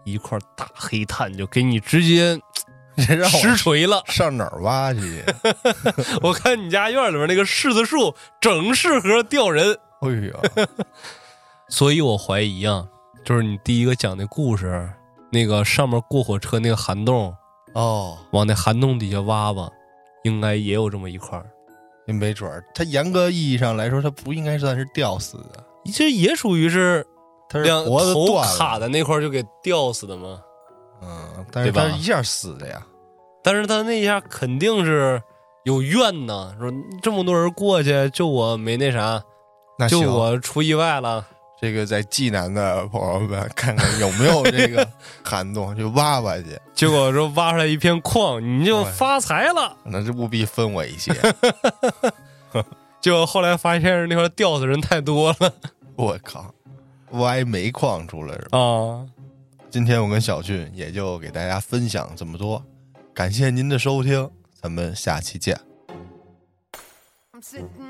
[0.05, 2.37] 一块大黑炭就给你直接
[3.07, 4.03] 这让实锤了。
[4.11, 5.23] 上哪儿挖去？
[6.21, 9.79] 我看你家院里边那个柿子树，整适合吊人。
[10.01, 10.67] 哎呀，
[11.69, 12.87] 所以我怀疑啊，
[13.25, 14.89] 就是你第一个讲的故事，
[15.31, 17.35] 那个上面过火车那个涵洞，
[17.75, 19.69] 哦，往那涵洞底下挖吧，
[20.25, 21.47] 应该也有这么一块儿。
[22.07, 27.07] 也没准儿，他严格意义上来说，他不应该算是吊死的，这也属于是
[27.49, 30.41] 他是两脖子头断了，卡在那块儿就给吊死的吗？
[31.03, 31.87] 嗯，但是对吧？
[31.89, 32.85] 他是一下死的呀，
[33.45, 35.23] 但是他那一下肯定是
[35.65, 36.69] 有怨呐，说
[37.01, 39.25] 这么多人过去，就我没那啥，就
[39.81, 41.27] 那行我出意外了。
[41.59, 44.87] 这个在济南的朋友们，看看有没有这个
[45.25, 49.77] 涵洞，去挖挖去，结果说挖出来一片矿，你就发财了。
[49.85, 51.15] 那这务必分我一些。
[53.01, 55.53] 结果后来发现那块吊死人太多了
[55.97, 56.55] 我靠，
[57.13, 58.59] 挖煤矿出来是吧？
[58.59, 59.07] 啊。
[59.71, 62.63] 今天我跟小俊也就给大家分享这么多，
[63.15, 65.59] 感谢您的收听，咱们下期见。
[67.33, 67.90] I'm